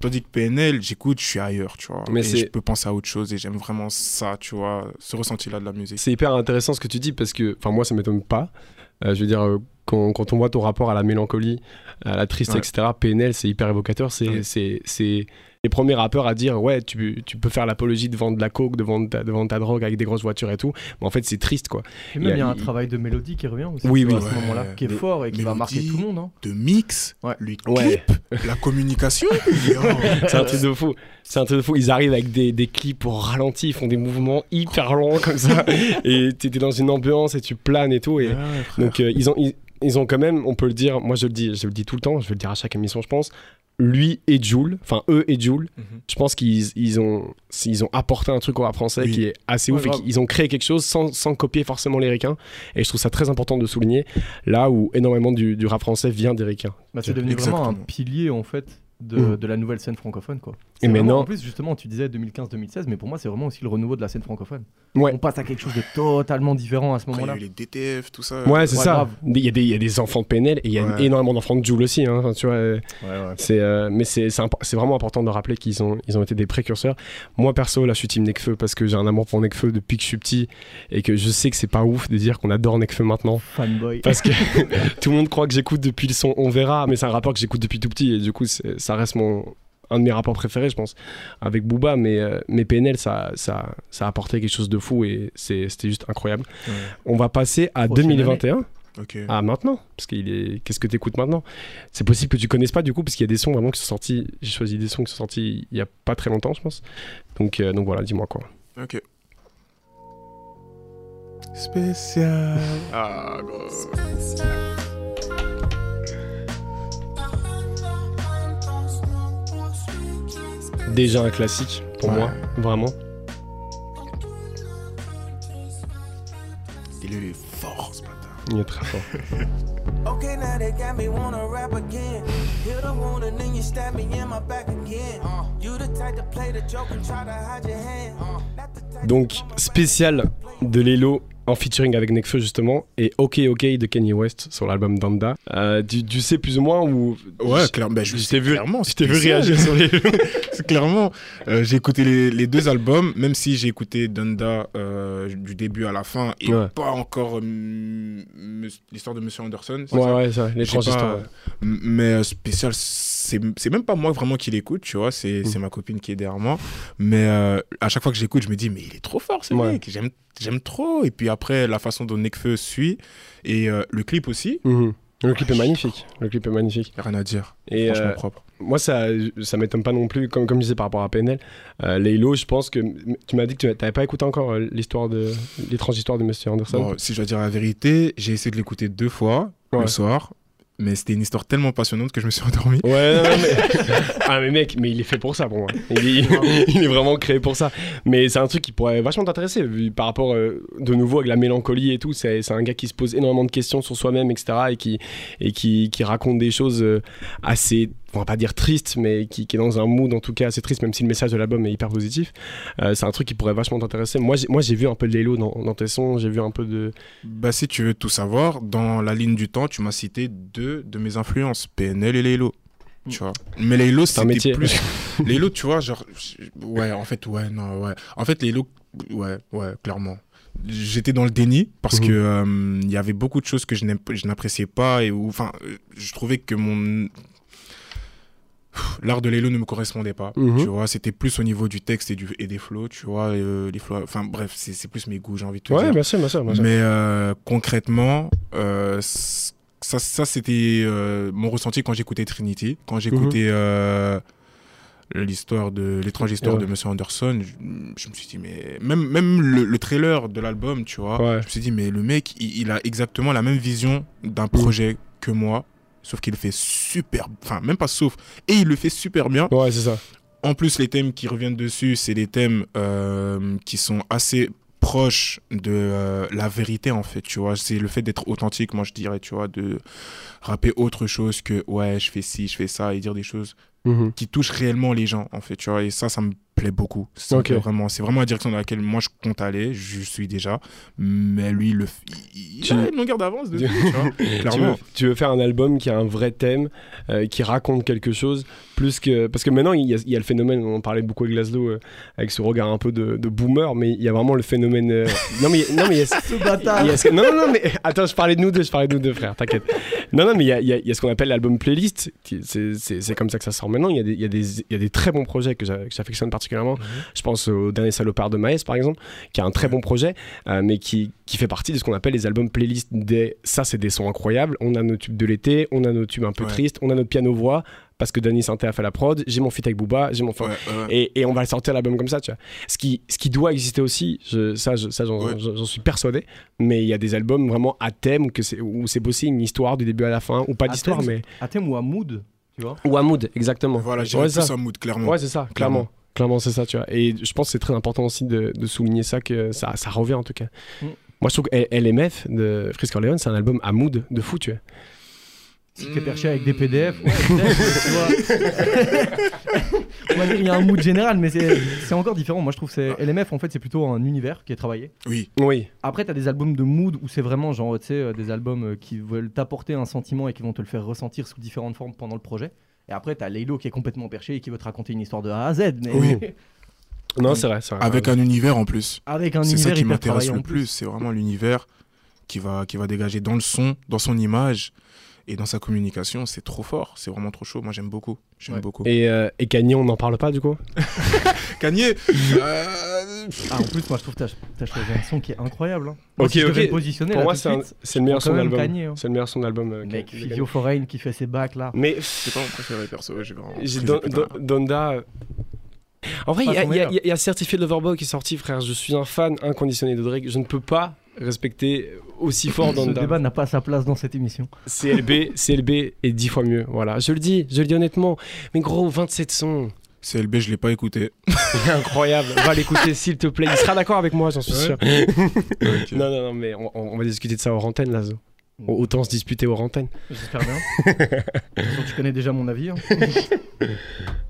[0.00, 2.04] Tandis que PNL, j'écoute, je suis ailleurs, tu vois.
[2.10, 5.16] Mais et je peux penser à autre chose et j'aime vraiment ça, tu vois, ce
[5.16, 5.98] ressenti-là de la musique.
[5.98, 8.50] C'est hyper intéressant ce que tu dis parce que, enfin, moi, ça m'étonne pas.
[9.04, 11.60] Euh, je veux dire, euh, quand, quand on voit ton rapport à la mélancolie,
[12.04, 12.58] à la triste, Ouais.
[12.58, 14.10] etc., PNL, c'est hyper évocateur.
[14.12, 14.42] C'est Ouais.
[14.42, 15.26] c'est- c'est
[15.62, 18.50] les premiers rappeurs à dire Ouais, tu, tu peux faire l'apologie de vendre de la
[18.50, 20.72] coke, de vendre ta, de vendre ta drogue avec des grosses voitures et tout.
[21.00, 21.82] Mais en fait, c'est triste, quoi.
[22.14, 24.08] Et même, il y a un il- travail de mélodie qui revient aussi Oui, tu
[24.08, 24.24] vois, oui.
[24.26, 24.40] à ce Ouais.
[24.42, 26.18] moment-là, qui est fort et qui va marquer tout le monde.
[26.18, 26.30] hein.
[26.42, 27.34] De mix, Ouais.
[27.38, 28.02] le Ouais.
[28.04, 29.28] clip, la communication.
[30.28, 30.94] C'est un truc de fou.
[31.22, 31.76] C'est un truc de fou.
[31.76, 35.38] Ils arrivent avec des, des clips au ralenti, ils font des mouvements hyper longs comme
[35.38, 35.64] ça.
[36.04, 38.20] et t'es t'es dans une ambiance et tu planes et tout.
[38.20, 38.84] Et, Ouais, frère.
[38.86, 41.26] Donc euh, ils, ont, ils, ils ont quand même, on peut le dire, moi je
[41.26, 43.02] le dis, je le dis tout le temps, je vais le dire à chaque émission
[43.02, 43.30] je pense,
[43.80, 45.84] lui et Jules, enfin eux et Jules, Mhm.
[46.08, 47.34] je pense qu'ils ils ont,
[47.66, 49.10] ils ont apporté un truc au rap français Oui.
[49.10, 51.98] qui est assez Ouais, ouf et qu'ils ont créé quelque chose sans, sans copier forcément
[51.98, 52.36] les ricains.
[52.76, 54.04] Et je trouve ça très important de souligner,
[54.46, 56.74] là où énormément du, du rap français vient des ricains.
[56.94, 59.36] Bah, c'est devenu vraiment un pilier en fait de, Mm.
[59.38, 60.54] de la nouvelle scène francophone quoi.
[60.82, 63.60] Et vraiment- maintenant- en plus justement tu disais 2015-2016 mais pour moi c'est vraiment aussi
[63.62, 64.64] le renouveau de la scène francophone.
[64.96, 65.12] Ouais.
[65.14, 67.36] On passe à quelque chose de totalement différent à ce Après, il y a moment-là.
[67.40, 68.42] eu les DTF, tout ça.
[68.48, 69.08] Ouais, c'est ouais, ça.
[69.24, 70.84] Il y, a des- il y a des enfants de PNL et il y a
[70.86, 71.04] Ouais.
[71.04, 72.04] énormément d'enfants de Jules aussi.
[72.06, 73.34] hein, enfin, tu vois, euh, Ouais, ouais.
[73.36, 76.22] C'est, euh, mais c'est, c'est, impo- c'est vraiment important de rappeler qu'ils ont, ils ont
[76.22, 76.94] été des précurseurs.
[77.36, 79.96] Moi, perso, là, je suis team Nekfeu parce que j'ai un amour pour Nekfeu depuis
[79.96, 80.48] que je suis petit
[80.90, 83.38] et que je sais que c'est pas ouf de dire qu'on adore Nekfeu maintenant.
[83.38, 84.00] Fanboy.
[84.00, 84.28] Parce que
[85.00, 87.32] tout le monde croit que j'écoute depuis le son On verra, mais c'est un rappeur
[87.32, 89.44] que j'écoute depuis tout petit et du coup, ça reste mon,
[89.94, 90.94] un de mes rapports préférés, je pense,
[91.40, 91.96] avec Booba.
[91.96, 95.88] Mais, euh, mais PNL, ça, ça, ça a apporté quelque chose de fou et c'était
[95.88, 96.44] juste incroyable.
[96.68, 96.74] Ouais.
[97.06, 98.64] On va passer à Prochaine 2021.
[99.00, 99.18] Ok.
[99.28, 100.60] Ah maintenant Parce qu'il est.
[100.60, 101.42] Qu'est-ce que tu écoutes maintenant?
[101.92, 103.70] C'est possible que tu connaisses pas du coup, parce qu'il y a des sons vraiment
[103.70, 104.26] qui sont sortis.
[104.40, 106.82] J'ai choisi des sons qui sont sortis il y a pas très longtemps, je pense.
[107.38, 108.42] Donc, euh, donc voilà, dis-moi quoi.
[108.80, 109.00] Ok.
[111.54, 112.58] Spécial.
[112.92, 114.73] Ah, gros.
[120.92, 122.16] Déjà un classique pour Ouais.
[122.16, 122.90] moi, vraiment.
[127.02, 128.16] il est fort, ce bâtard.
[128.50, 129.00] Il est très fort.
[130.06, 132.22] Okay, now they got me wanna rap again.
[132.64, 135.20] Hear the wound and then you stab me in my back again.
[135.60, 138.16] You the type to play the joke and try to hide your hand.
[138.56, 140.30] Not the type Donc, spécial
[140.62, 144.98] de Lelo en featuring avec Nekfeu justement et OK OK de Kanye West sur l'album
[144.98, 145.34] Danda.
[145.52, 147.94] Euh, tu, tu sais plus ou moins où Ouais, clairement.
[147.94, 148.82] Ben, je je sais t'ai vu, clairement.
[148.82, 149.88] je t'ai vu réagir sur les
[150.68, 151.12] clairement.
[151.48, 155.84] euh, j'ai écouté les, les deux albums, même si j'ai écouté Donda euh, du début
[155.86, 156.68] à la fin et Ouais.
[156.74, 158.22] pas encore euh,
[158.92, 159.84] l'histoire de Monsieur Anderson.
[159.92, 161.18] Ouais ça ouais, ça, les transistors.
[161.18, 161.22] pas-
[161.60, 162.72] Mais euh, spécial,
[163.24, 165.44] c'est même pas moi vraiment qui l'écoute, tu vois, c'est Mm.
[165.46, 166.58] c'est ma copine qui est derrière moi.
[166.98, 169.44] Mais euh, à chaque fois que j'écoute, je me dis, mais il est trop fort
[169.44, 169.72] ce Ouais.
[169.72, 169.88] mec,
[170.40, 171.04] j'aime trop.
[171.04, 172.98] Et puis après, la façon dont Nekfeu suit
[173.44, 174.92] et euh, le clip aussi, Mhm.
[175.22, 176.04] Le clip est magnifique.
[176.20, 176.92] Le clip est magnifique.
[176.98, 177.56] rien à dire.
[177.70, 178.44] Et Franchement euh, propre.
[178.60, 179.06] moi, ça,
[179.40, 181.38] ça m'étonne pas non plus, comme, comme je disais par rapport à PNL.
[181.82, 182.80] Euh, Laylo, je pense que
[183.26, 185.32] tu m'as dit que tu n'avais pas écouté encore l'histoire de
[185.70, 186.78] l'étrange histoire de Monsieur Anderson.
[186.78, 189.80] Bon, si je dois dire la vérité, j'ai essayé de l'écouter deux fois Ouais.
[189.80, 190.34] le soir,
[190.78, 192.80] mais c'était une histoire tellement passionnante que je me suis endormi.
[192.84, 193.94] Ouais, non, non, mais...
[194.28, 195.68] ah, mais mec, mais il est fait pour ça pour moi.
[195.90, 197.70] Il est, il est vraiment créé pour ça.
[198.04, 201.28] Mais c'est un truc qui pourrait vachement t'intéresser, vu par rapport euh, de nouveau avec
[201.28, 202.12] la mélancolie et tout.
[202.12, 204.52] C'est c'est un gars qui se pose énormément de questions sur soi-même, etc.
[204.70, 204.98] Et qui,
[205.40, 207.02] et qui, qui raconte des choses euh,
[207.42, 210.32] assez, on va pas dire tristes, mais qui, qui est dans un mood en tout
[210.34, 212.32] cas assez triste, même si le message de l'album est hyper positif.
[212.82, 214.18] Euh, c'est un truc qui pourrait vachement t'intéresser.
[214.18, 216.40] Moi, j'ai- moi, j'ai vu un peu de Lélo dans, dans tes sons, j'ai vu
[216.40, 216.92] un peu de.
[217.24, 220.82] Bah, si tu veux tout savoir, dans la ligne du temps, tu m'as cité deux
[220.84, 222.52] de mes influences, PNL et Laylo.
[223.08, 223.32] Tu vois.
[223.58, 224.52] Mais un c'était métier.
[224.52, 224.74] plus.
[225.26, 226.04] Laylo, tu vois, genre.
[226.62, 227.92] Ouais, en fait, ouais, non, ouais.
[228.16, 228.66] En fait, Laylo,
[229.10, 230.16] ouais, ouais, clairement.
[230.66, 232.06] J'étais dans le déni parce Mhm.
[232.06, 233.84] que euh, il y avait beaucoup de choses que je
[234.26, 237.08] n'appréciais pas et enfin, euh, je trouvais que mon
[239.02, 240.32] l'art de Laylo ne me correspondait pas.
[240.36, 240.58] Mhm.
[240.58, 243.28] Tu vois, c'était plus au niveau du texte et, du, et des flows, tu vois,
[243.28, 244.02] euh, les flows.
[244.02, 245.92] Enfin, bref, c'est c'est plus mes goûts, j'ai envie de te Ouais, dire.
[245.92, 246.44] bien sûr, bien sûr.
[246.44, 246.62] bien sûr.
[246.64, 250.84] Mais euh, concrètement, euh, ça, ça c'était
[251.32, 254.18] mon ressenti quand j'écoutais Trinity, quand j'écoutais euh,
[255.14, 256.56] l'histoire de l'étrange histoire.
[256.56, 256.60] Ouais.
[256.62, 257.38] de Monsieur Anderson.
[257.40, 257.52] Je,
[258.02, 261.40] je me suis dit mais même même le, le trailer de l'album, tu vois, Ouais.
[261.42, 264.44] je me suis dit mais le mec, il, il a exactement la même vision d'un
[264.44, 264.48] Mhm.
[264.48, 265.64] projet que moi.
[266.04, 268.14] Sauf qu'il le fait super, enfin même pas sauf,
[268.46, 269.48] et il le fait super bien.
[269.50, 269.98] Ouais, c'est ça.
[270.44, 275.40] En plus, les thèmes qui reviennent dessus, c'est des thèmes euh, qui sont assez proches
[275.50, 277.56] de euh, la vérité, en fait, tu vois.
[277.56, 279.78] C'est le fait d'être authentique, moi, je dirais, tu vois, de
[280.42, 283.56] rapper autre chose que, ouais, je fais ci, je fais ça, et dire des choses
[283.86, 284.12] Mhm.
[284.12, 285.82] qui touchent réellement les gens, en fait, tu vois.
[285.82, 287.08] Et ça, ça me plaît beaucoup.
[287.54, 290.60] Plaît vraiment, c'est vraiment la direction dans laquelle moi, je compte aller, je suis déjà.
[290.98, 291.86] Mais lui, il le
[292.34, 293.50] il, il Tu- a une longueur d'avance
[294.52, 296.68] tu veux, tu veux faire un album qui a un vrai thème,
[297.10, 298.44] euh, qui raconte quelque chose,
[298.76, 299.26] plus que.
[299.26, 301.24] Parce que maintenant, il y a, il y a le phénomène, on en parlait beaucoup
[301.24, 301.78] avec euh,
[302.16, 304.90] avec ce regard un peu de, de boomer, mais il y a vraiment le phénomène.
[304.90, 305.06] euh,
[305.42, 307.46] Non, mais non, mais il y a, Ce bâtard il y a ce- Non, non,
[307.46, 309.64] non, mais attends, je parlais de nous deux, je parlais de nous deux, frère, t'inquiète.
[310.12, 312.12] Non, non, mais il y a, il y a- il ce qu'on appelle l'album playlist,
[312.24, 313.88] c'est- c'est c'est comme ça que ça sort maintenant.
[313.88, 315.54] Il y, a des- il y, a des- il y a des très bons projets
[315.56, 315.88] que j'a-
[316.48, 316.76] particulièrement.
[317.14, 319.00] Je pense au dernier Salopard de Maes, par exemple,
[319.32, 320.14] qui a un très bon projet,
[320.48, 322.88] euh, mais qui, qui fait partie de ce qu'on appelle les albums playlist.
[322.92, 323.36] Des...
[323.44, 324.56] Ça, c'est des sons incroyables.
[324.60, 326.50] On a nos tubes de l'été, on a nos tubes un peu Ouais.
[326.50, 327.64] tristes, on a notre piano-voix,
[327.96, 330.32] parce que Danny Santé a fait la prod, j'ai mon feat avec Booba, j'ai mon.
[330.32, 330.54] Ouais, ouais.
[330.90, 332.38] Et, et on va sortir l'album comme ça, tu vois.
[332.68, 335.34] Ce qui, ce qui doit exister aussi, je, ça, je- ça j'en Ouais.
[335.64, 336.26] suis persuadé,
[336.58, 339.40] mais il y a des albums vraiment à thème, que c'est- où c'est bossé une
[339.40, 341.22] histoire du début à la fin, ou pas d'histoire, mais.
[341.40, 342.22] À thème ou à mood,
[342.56, 343.78] tu vois Ou à mood, exactement.
[343.78, 344.52] Voilà, j'ai Ouais, plus ça.
[344.52, 345.08] un mood, clairement.
[345.08, 345.84] Ouais, c'est ça, clairement.
[345.84, 345.88] Clairement,
[346.38, 346.86] c'est ça, tu vois.
[346.92, 349.90] Et je pense que c'est très important aussi de, de souligner ça, que ça, ça
[349.90, 350.46] revient en tout cas.
[350.82, 350.86] Mm.
[351.20, 354.38] Moi, je trouve que LMF de Frisk Orleans, c'est un album à mood de fou,
[354.38, 354.60] tu vois.
[355.76, 357.32] Si t'es perché avec des PDF, ouais, tu
[357.90, 358.06] vois.
[360.14, 362.40] On va dire il y a un mood général, mais c'est c'est encore différent.
[362.40, 364.92] Moi, je trouve que c'est LMF, en fait, c'est plutôt un univers qui est travaillé.
[365.06, 365.66] Oui, Oui.
[365.82, 368.62] Après, t'as des albums de mood où c'est vraiment genre, tu sais, euh, des albums
[368.62, 371.76] euh, qui veulent t'apporter un sentiment et qui vont te le faire ressentir sous différentes
[371.76, 372.52] formes pendant le projet.
[372.88, 375.22] Et après, t'as Laylo qui est complètement perché et qui veut te raconter une histoire
[375.22, 376.18] de A à Z, mais Oui.
[377.16, 377.84] Non, c'est vrai, c'est vrai.
[377.84, 379.00] avec un univers en plus.
[379.06, 380.66] avec un C'est ça univers qui m'intéresse le en plus.
[380.66, 381.68] C'est vraiment l'univers
[382.26, 384.72] qui va, qui va dégager dans le son, dans son image
[385.26, 386.26] et dans sa communication.
[386.26, 386.94] C'est trop fort.
[386.96, 387.62] C'est vraiment trop chaud.
[387.62, 388.18] Moi, j'aime beaucoup.
[388.38, 388.60] J'aime Ouais.
[388.60, 388.82] beaucoup.
[388.86, 390.56] Et, euh, et Kanye, on n'en parle pas du coup?
[391.60, 391.94] Kanye
[392.38, 392.64] euh,
[393.50, 394.24] Ah, en plus, moi, je trouve que
[394.58, 395.88] t'as choisi un son qui est incroyable.
[395.90, 395.96] hein.
[396.18, 396.68] Moi, Ok, si ok.
[396.68, 397.50] Pour là, moi, c'est
[397.82, 398.60] c'est le meilleur son d'album.
[398.60, 398.94] Hein.
[398.96, 399.72] C'est le meilleur son d'album.
[399.72, 401.70] euh, Mec, Fivio Foreign qui fait ses bacs là.
[401.74, 403.14] Mais C'est pas mon préféré perso.
[403.22, 403.54] J'ai vraiment.
[403.84, 404.38] Don- Don-.
[404.38, 404.90] Donda.
[404.92, 405.02] euh,
[406.26, 408.60] En vrai, il y, a- y y a Certified Loverboy qui est sorti, frère.
[408.60, 410.28] Je suis un fan inconditionné de Drake.
[410.28, 413.00] Je ne peux pas respecter aussi fort Ce Donda.
[413.00, 414.48] débat n'a pas sa place dans cette émission.
[414.66, 415.70] CLB, CLB
[416.02, 416.64] est dix fois mieux.
[416.68, 418.16] Voilà, je le dis, je le dis honnêtement.
[418.54, 419.70] Mais gros, 27 sons.
[420.02, 421.12] CLB, je l'ai pas écouté.
[421.68, 422.28] Incroyable.
[422.44, 423.46] Va l'écouter s'il te plaît.
[423.50, 424.58] Il sera d'accord avec moi, j'en suis Ouais.
[424.60, 424.76] sûr.
[425.96, 428.02] Non, non, non, mais on, va discuter de ça hors antenne, là.
[428.02, 428.14] Zo.
[428.68, 429.88] Autant se disputer hors antenne.
[430.10, 430.94] J'espère bien.
[431.88, 432.70] Tu connais déjà mon avis.
[432.70, 432.74] hein.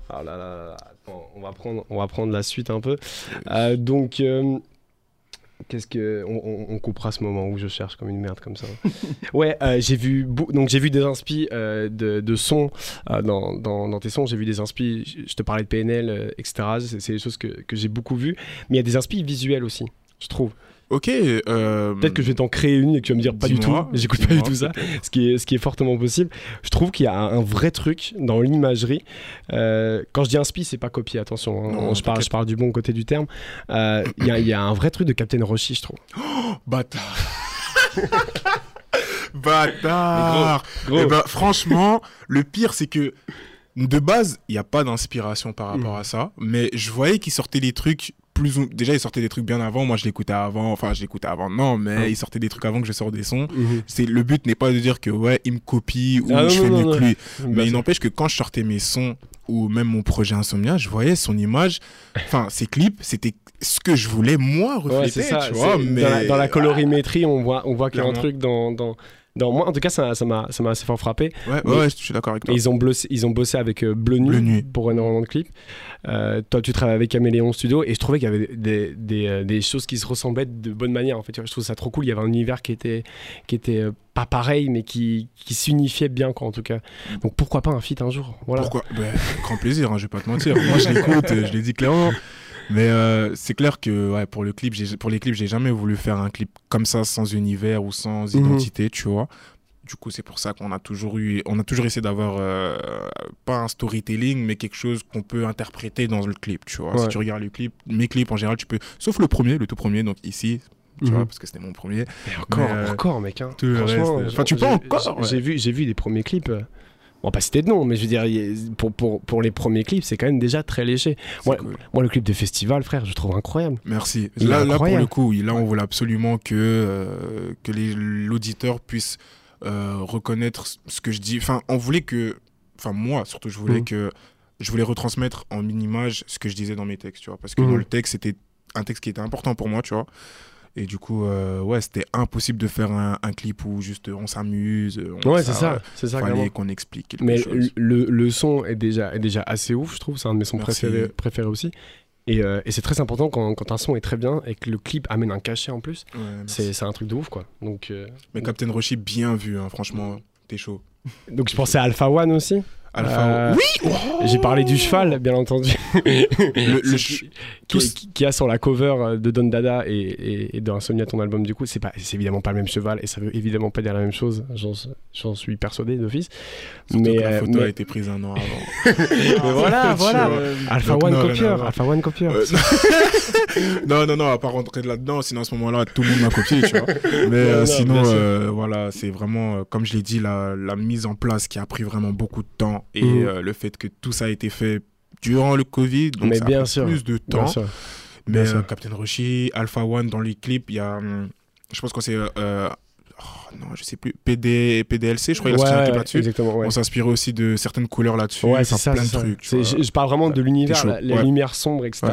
[0.09, 0.77] Ah là là là là.
[0.81, 2.95] Attends, on va prendre, on va prendre la suite un peu.
[3.51, 4.57] Euh, donc, euh,
[5.67, 8.67] qu'est-ce que on, coupera ce moment où je cherche comme une merde comme ça.
[9.33, 12.69] ouais, euh, j'ai vu, donc j'ai vu des inspi euh, de, de sons
[13.09, 14.25] euh, dans, dans, tes sons.
[14.25, 15.23] J'ai vu des inspi.
[15.27, 16.63] Je te parlais de PNL, etc.
[16.79, 18.35] C'est c'est des choses que, que j'ai beaucoup vues.
[18.69, 19.85] Mais il y a des inspi visuels aussi.
[20.19, 20.51] Je trouve.
[20.89, 21.07] Ok.
[21.09, 23.47] euh, Peut-être que je vais t'en créer une et que tu vas me dire pas
[23.47, 23.73] du tout.
[23.93, 24.71] J'écoute pas du tout ça.
[25.01, 26.29] Ce qui, est, ce qui est fortement possible.
[26.61, 29.03] Je trouve qu'il y a un vrai truc dans l'imagerie.
[29.51, 31.65] Euh, quand je dis inspi, c'est pas copier, attention.
[31.69, 31.71] hein.
[31.73, 32.25] Non, je, parle, t'inquiète.
[32.25, 33.25] je parle du bon côté du terme.
[33.71, 35.97] Euh, Il y, a, il y a un vrai truc de Captain Roshi, je trouve.
[36.67, 37.17] Bâtard.
[39.33, 40.63] Bâtard.
[40.87, 40.99] Gros.
[41.01, 43.13] Eh ben, franchement, le pire, c'est que
[43.75, 45.99] de base, il n'y a pas d'inspiration par rapport Mhm.
[45.99, 46.31] à ça.
[46.37, 48.67] Mais je voyais qu'il sortait des trucs plus ou...
[48.67, 49.83] Déjà, il sortait des trucs bien avant.
[49.85, 50.71] Moi, je l'écoutais avant.
[50.71, 52.07] Enfin, je l'écoutais avant, non, mais Ah.
[52.07, 53.47] il sortait des trucs avant que je sors des sons.
[53.55, 53.81] Mhm.
[53.87, 56.49] C'est le but n'est pas de dire que ouais, il me copie ou Ah, non,
[56.49, 57.17] je fais non, mieux non, que lui.
[57.47, 59.15] Mais il n'empêche que quand je sortais mes sons
[59.47, 61.79] ou même mon projet Insomnia, je voyais son image,
[62.17, 65.45] enfin ses clips, c'était ce que je voulais moi refléter, Ouais, c'est ça.
[65.47, 65.77] tu vois.
[65.77, 68.13] c'est- Mais dans, la, dans la colorimétrie, on voit, on voit qu'il y a un
[68.13, 68.97] truc dans, dans,
[69.35, 71.31] dans- Moi, en tout cas, ça m'a ça m'a assez fort frappé.
[71.47, 72.53] ouais, Mais- ouais, je suis d'accord avec toi.
[72.53, 74.63] ils ont, bossé, ils ont bossé avec euh, Bleu Nuit, Bleu Nuit.
[74.63, 75.49] pour énormément de clips.
[76.07, 79.27] Euh, toi, tu travailles avec Caméléon Studio et je trouvais qu'il y avait des, des,
[79.27, 81.17] euh, des choses qui se ressemblaient de bonne manière.
[81.17, 82.05] En fait, je trouve ça trop cool.
[82.05, 83.03] Il y avait un univers qui était,
[83.47, 86.77] qui était euh, pas pareil, mais qui, qui s'unifiait bien, quoi, en tout cas.
[87.21, 88.37] Donc pourquoi pas un feat un jour?
[88.47, 88.61] Voilà.
[88.61, 88.83] Pourquoi?
[88.95, 89.11] Ben,
[89.43, 90.55] Grand plaisir, hein, je vais pas te mentir.
[90.55, 92.11] Moi, je l'écoute, euh, je l'ai dit clairement.
[92.69, 95.95] Mais euh, c'est clair que ouais, pour, le clip, pour les clips, j'ai jamais voulu
[95.95, 98.45] faire un clip comme ça, sans univers ou sans Mhm.
[98.45, 99.27] identité, tu vois.
[99.83, 102.75] Du coup, c'est pour ça qu'on a toujours eu, on a toujours essayé d'avoir euh,
[103.45, 106.93] pas un storytelling, mais quelque chose qu'on peut interpréter dans le clip, tu vois.
[106.93, 106.99] Ouais.
[107.03, 109.67] Si tu regardes le clip, mes clips en général, tu peux, sauf le premier, le
[109.67, 110.59] tout premier, donc ici,
[110.99, 111.13] tu Mhm.
[111.17, 112.01] vois, parce que c'était mon premier.
[112.01, 113.41] Et encore, Mais, euh, encore, mec.
[113.41, 113.51] Hein.
[113.59, 116.49] tout le reste, tu peux encore, j'ai- vu, j'ai vu des premiers clips.
[117.25, 118.23] On va pas citer de nom, mais je veux dire,
[118.77, 121.17] pour, pour, pour les premiers clips, c'est quand même déjà très léger.
[121.43, 121.57] Cool.
[121.91, 123.79] Moi, le clip de festival, frère, je trouve incroyable.
[123.83, 124.29] Merci.
[124.37, 129.17] Il Là, là, pour le coup, là, on voulait absolument que, euh, que l'auditeur puisse
[129.63, 131.39] euh, reconnaître ce que je dis.
[131.41, 132.37] Enfin, on voulait que.
[132.77, 133.85] Enfin, moi, surtout, je voulais Mhm.
[133.85, 134.11] que.
[134.59, 137.39] Je voulais retransmettre en image ce que je disais dans mes textes, tu vois.
[137.39, 138.35] Parce que dans le texte, c'était
[138.75, 140.05] un texte qui était important pour moi, tu vois.
[140.77, 144.27] Et du coup, euh, ouais, c'était impossible de faire un, un clip où juste on
[144.27, 145.01] s'amuse.
[145.25, 147.71] on- Ouais, c'est ça, c'est ça, Fallait qu'on explique quelque Mais chose.
[147.77, 150.17] le, le son est déjà, est déjà assez ouf, je trouve.
[150.17, 151.71] C'est un de mes sons préférés, préférés aussi.
[152.27, 154.69] Et, euh, et c'est très important quand, quand un son est très bien et que
[154.69, 156.05] le clip amène un cachet en plus.
[156.15, 157.45] Ouais, c'est un truc de ouf, quoi.
[157.61, 160.81] Donc, euh, Mais Captain Roshi, bien vu, hein, franchement, t'es chaud.
[161.31, 162.63] donc je pensais à Alpha One aussi.
[162.95, 163.27] Alpha.
[163.27, 163.91] Euh, Oui
[164.25, 165.71] J'ai parlé du cheval, bien entendu.
[166.05, 167.29] Le- le ch- qui,
[167.67, 170.71] tous- qui- qui a sur la cover euh, de Don Dada et, et, et de
[170.71, 171.81] Insomnia, ton album, du coup, c'est
[172.13, 174.45] évidemment pas le même cheval et ça veut évidemment pas dire la même chose.
[175.13, 176.29] J'en suis persuadé d'office.
[176.93, 178.95] Mais, que la euh, photo mais- a été prise un an avant.
[179.09, 180.29] mais voilà, voilà.
[180.69, 181.67] Alpha Donc, One non, copieur, voir.
[181.67, 182.33] Alpha One copieur.
[182.35, 182.45] Euh,
[183.87, 186.29] non, non, non, à pas rentrer là-dedans, sinon à ce moment-là, tout le monde m'a
[186.29, 186.87] copié, tu vois.
[187.29, 191.15] Mais Non, non, sinon, voilà, c'est vraiment, comme je l'ai dit, la, la mise en
[191.15, 193.27] place qui a pris vraiment beaucoup de temps et Mhm.
[193.27, 194.81] euh, le fait que tout ça a été fait
[195.21, 196.85] durant le Covid, donc Mais ça bien a sûr.
[196.85, 197.47] plus de Bien temps.
[197.47, 197.65] sûr.
[198.27, 198.57] Mais Bien sûr.
[198.57, 201.29] euh, Captain Roshi, Alpha One dans les clips, il y a, hum,
[201.73, 202.69] je pense que c'est, euh,
[203.19, 206.19] oh, non, je sais plus, PD, PDLC, je crois qu'il a Ouais, là-dessus.
[206.21, 206.65] Ouais.
[206.67, 208.93] On s'inspirait aussi de certaines couleurs là-dessus, Ouais, enfin, c'est ça.
[208.93, 209.43] plein de trucs.
[209.43, 212.07] Je, je parle vraiment de l'univers, la, la lumière sombre, etc.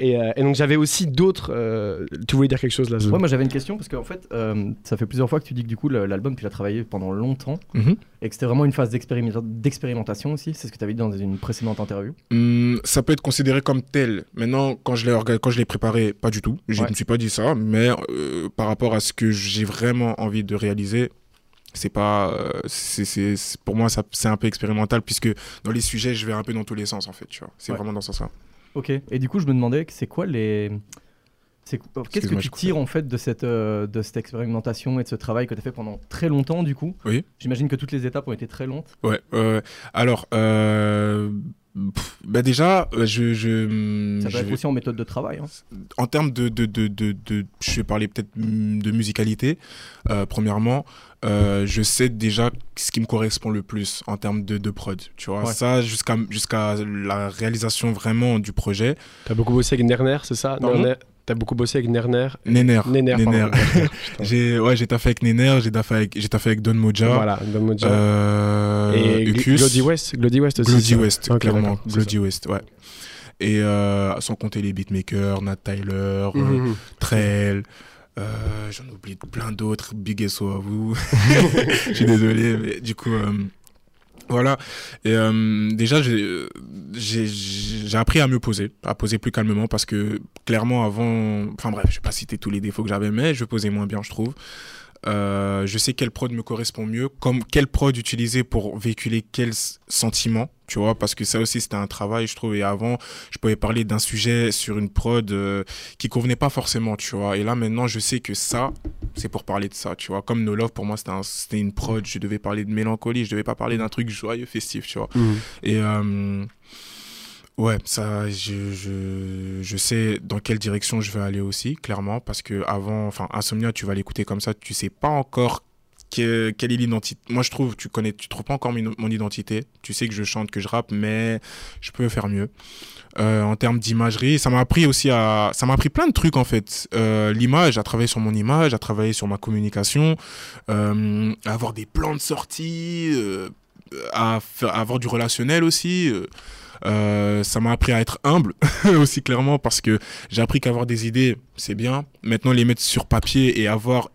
[0.00, 1.52] Et, euh, et donc j'avais aussi d'autres.
[1.54, 4.26] euh, tu voulais dire quelque chose là Ouais, moi j'avais une question parce qu'en fait,
[4.32, 6.82] euh, ça fait plusieurs fois que tu dis que du coup l'album tu l'as travaillé
[6.84, 7.96] pendant longtemps Mhm.
[8.22, 10.52] et que c'était vraiment une phase d'expériment- d'expérimentation aussi.
[10.54, 12.12] C'est ce que tu avais dit dans une précédente interview.
[12.32, 14.24] Hum, ça peut être considéré comme tel.
[14.34, 16.58] Maintenant, quand je l'ai quand je l'ai préparé, pas du tout.
[16.68, 16.90] Je ne Ouais.
[16.90, 20.42] me suis pas dit ça, mais euh, par rapport à ce que j'ai vraiment envie
[20.44, 21.10] de réaliser,
[21.74, 23.04] c'est pas, euh, c'est,
[23.64, 25.28] pour moi, ça, c'est un peu expérimental puisque
[25.64, 27.26] dans les sujets, je vais un peu dans tous les sens en fait.
[27.26, 27.78] Tu vois, c'est Ouais.
[27.78, 28.30] vraiment dans ce sens-là.
[28.74, 28.90] Ok.
[28.90, 30.70] Et du coup, je me demandais c'est quoi les.
[32.10, 35.16] Qu'est-ce que tu tires en fait de cette, euh, de cette expérimentation et de ce
[35.16, 36.96] travail que tu as fait pendant très longtemps du coup?
[37.04, 37.24] Oui.
[37.38, 38.96] J'imagine que toutes les étapes ont été très lentes.
[39.02, 39.20] Ouais.
[39.34, 39.60] euh,
[39.92, 41.30] alors, euh,
[41.94, 45.38] pff, bah déjà, euh, je, je, Ça peut je être aussi en méthode de travail.
[45.42, 45.46] hein.
[45.96, 49.58] en termes de, de, de, de, de- je vais parler peut-être mm, de musicalité,
[50.10, 50.84] euh, premièrement,
[51.24, 55.00] euh, je sais déjà ce qui me correspond le plus en termes de, de prod.
[55.16, 55.52] Tu vois, Ouais.
[55.52, 58.96] ça jusqu'à jusqu'à la réalisation vraiment du projet.
[59.24, 60.58] T'as beaucoup bossé avec Nerner, c'est ça?
[60.60, 60.78] Pardon?
[60.78, 60.94] Nerner,
[61.28, 62.28] t'as beaucoup bossé avec Nerner.
[62.42, 62.82] Pardon.
[62.86, 63.16] Nener.
[63.16, 63.50] Putain.
[64.20, 67.08] J'ai ouais, j'ai taffé avec Nener, j'ai taffé avec, j'ai taffé avec Don Moja.
[67.08, 67.86] Voilà, Don Moja.
[67.86, 69.24] Euh, et.
[69.32, 70.70] Glody West, Glody West aussi.
[70.70, 70.94] Glody.
[70.94, 71.78] West, clairement.
[71.86, 72.62] Glody West, ouais.
[73.40, 76.38] Et euh, sans compter les beatmakers, Nat Tyler, euh, ça.
[76.38, 76.74] Mhm.
[76.98, 77.62] Trell,
[78.18, 80.96] euh, j'en oublie plein d'autres, Big SO à vous.
[81.88, 83.32] Je suis désolé, mais du coup, euh,
[84.28, 84.58] voilà.
[85.06, 86.48] Euh, déjà, j'ai
[87.94, 91.96] appris à me poser, à poser plus calmement parce que clairement, avant, enfin bref, je
[91.96, 94.34] vais pas citer tous les défauts que j'avais, mais je posais moins bien, je trouve.
[95.06, 99.52] Euh, je sais quelle prod me correspond mieux, comme quelle prod utiliser pour véhiculer quel
[99.86, 102.56] sentiment, tu vois, parce que ça aussi c'était un travail, je trouve.
[102.56, 102.98] Et avant,
[103.30, 105.62] je pouvais parler d'un sujet sur une prod euh,
[105.98, 107.36] qui convenait pas forcément, tu vois.
[107.36, 108.72] Et là maintenant, je sais que ça,
[109.14, 110.20] c'est pour parler de ça, tu vois.
[110.22, 113.24] Comme No Love, pour moi, c'était un- c'était une prod, je devais parler de mélancolie,
[113.24, 115.08] je devais pas parler d'un truc joyeux, festif, tu vois.
[115.14, 115.36] Mhm.
[115.62, 116.44] Et euh,
[117.58, 122.40] ouais, ça, je, je, je sais dans quelle direction je vais aller aussi, clairement, parce
[122.42, 125.62] que avant, enfin, Insomnia, tu vas l'écouter comme ça, tu sais pas encore
[126.10, 127.20] que- quelle est l'identité.
[127.28, 129.64] Moi, je trouve, tu connais, tu trouves pas encore mon, identité.
[129.82, 131.38] Tu sais que je chante, que je rappe, mais
[131.82, 132.48] je peux faire mieux.
[133.18, 136.36] Euh, en termes d'imagerie, ça m'a appris aussi à, ça m'a appris plein de trucs
[136.36, 136.88] en fait.
[136.94, 140.16] Euh, L'image, à travailler sur mon image, à travailler sur ma communication,
[140.70, 143.48] euh, à avoir des plans de sortie, euh,
[144.12, 146.12] à, à avoir du relationnel aussi.
[146.86, 148.54] Euh, ça m'a appris à être humble
[148.98, 149.98] aussi clairement parce que
[150.30, 152.04] j'ai appris qu'avoir des idées c'est bien.
[152.22, 154.10] Maintenant les mettre sur papier et avoir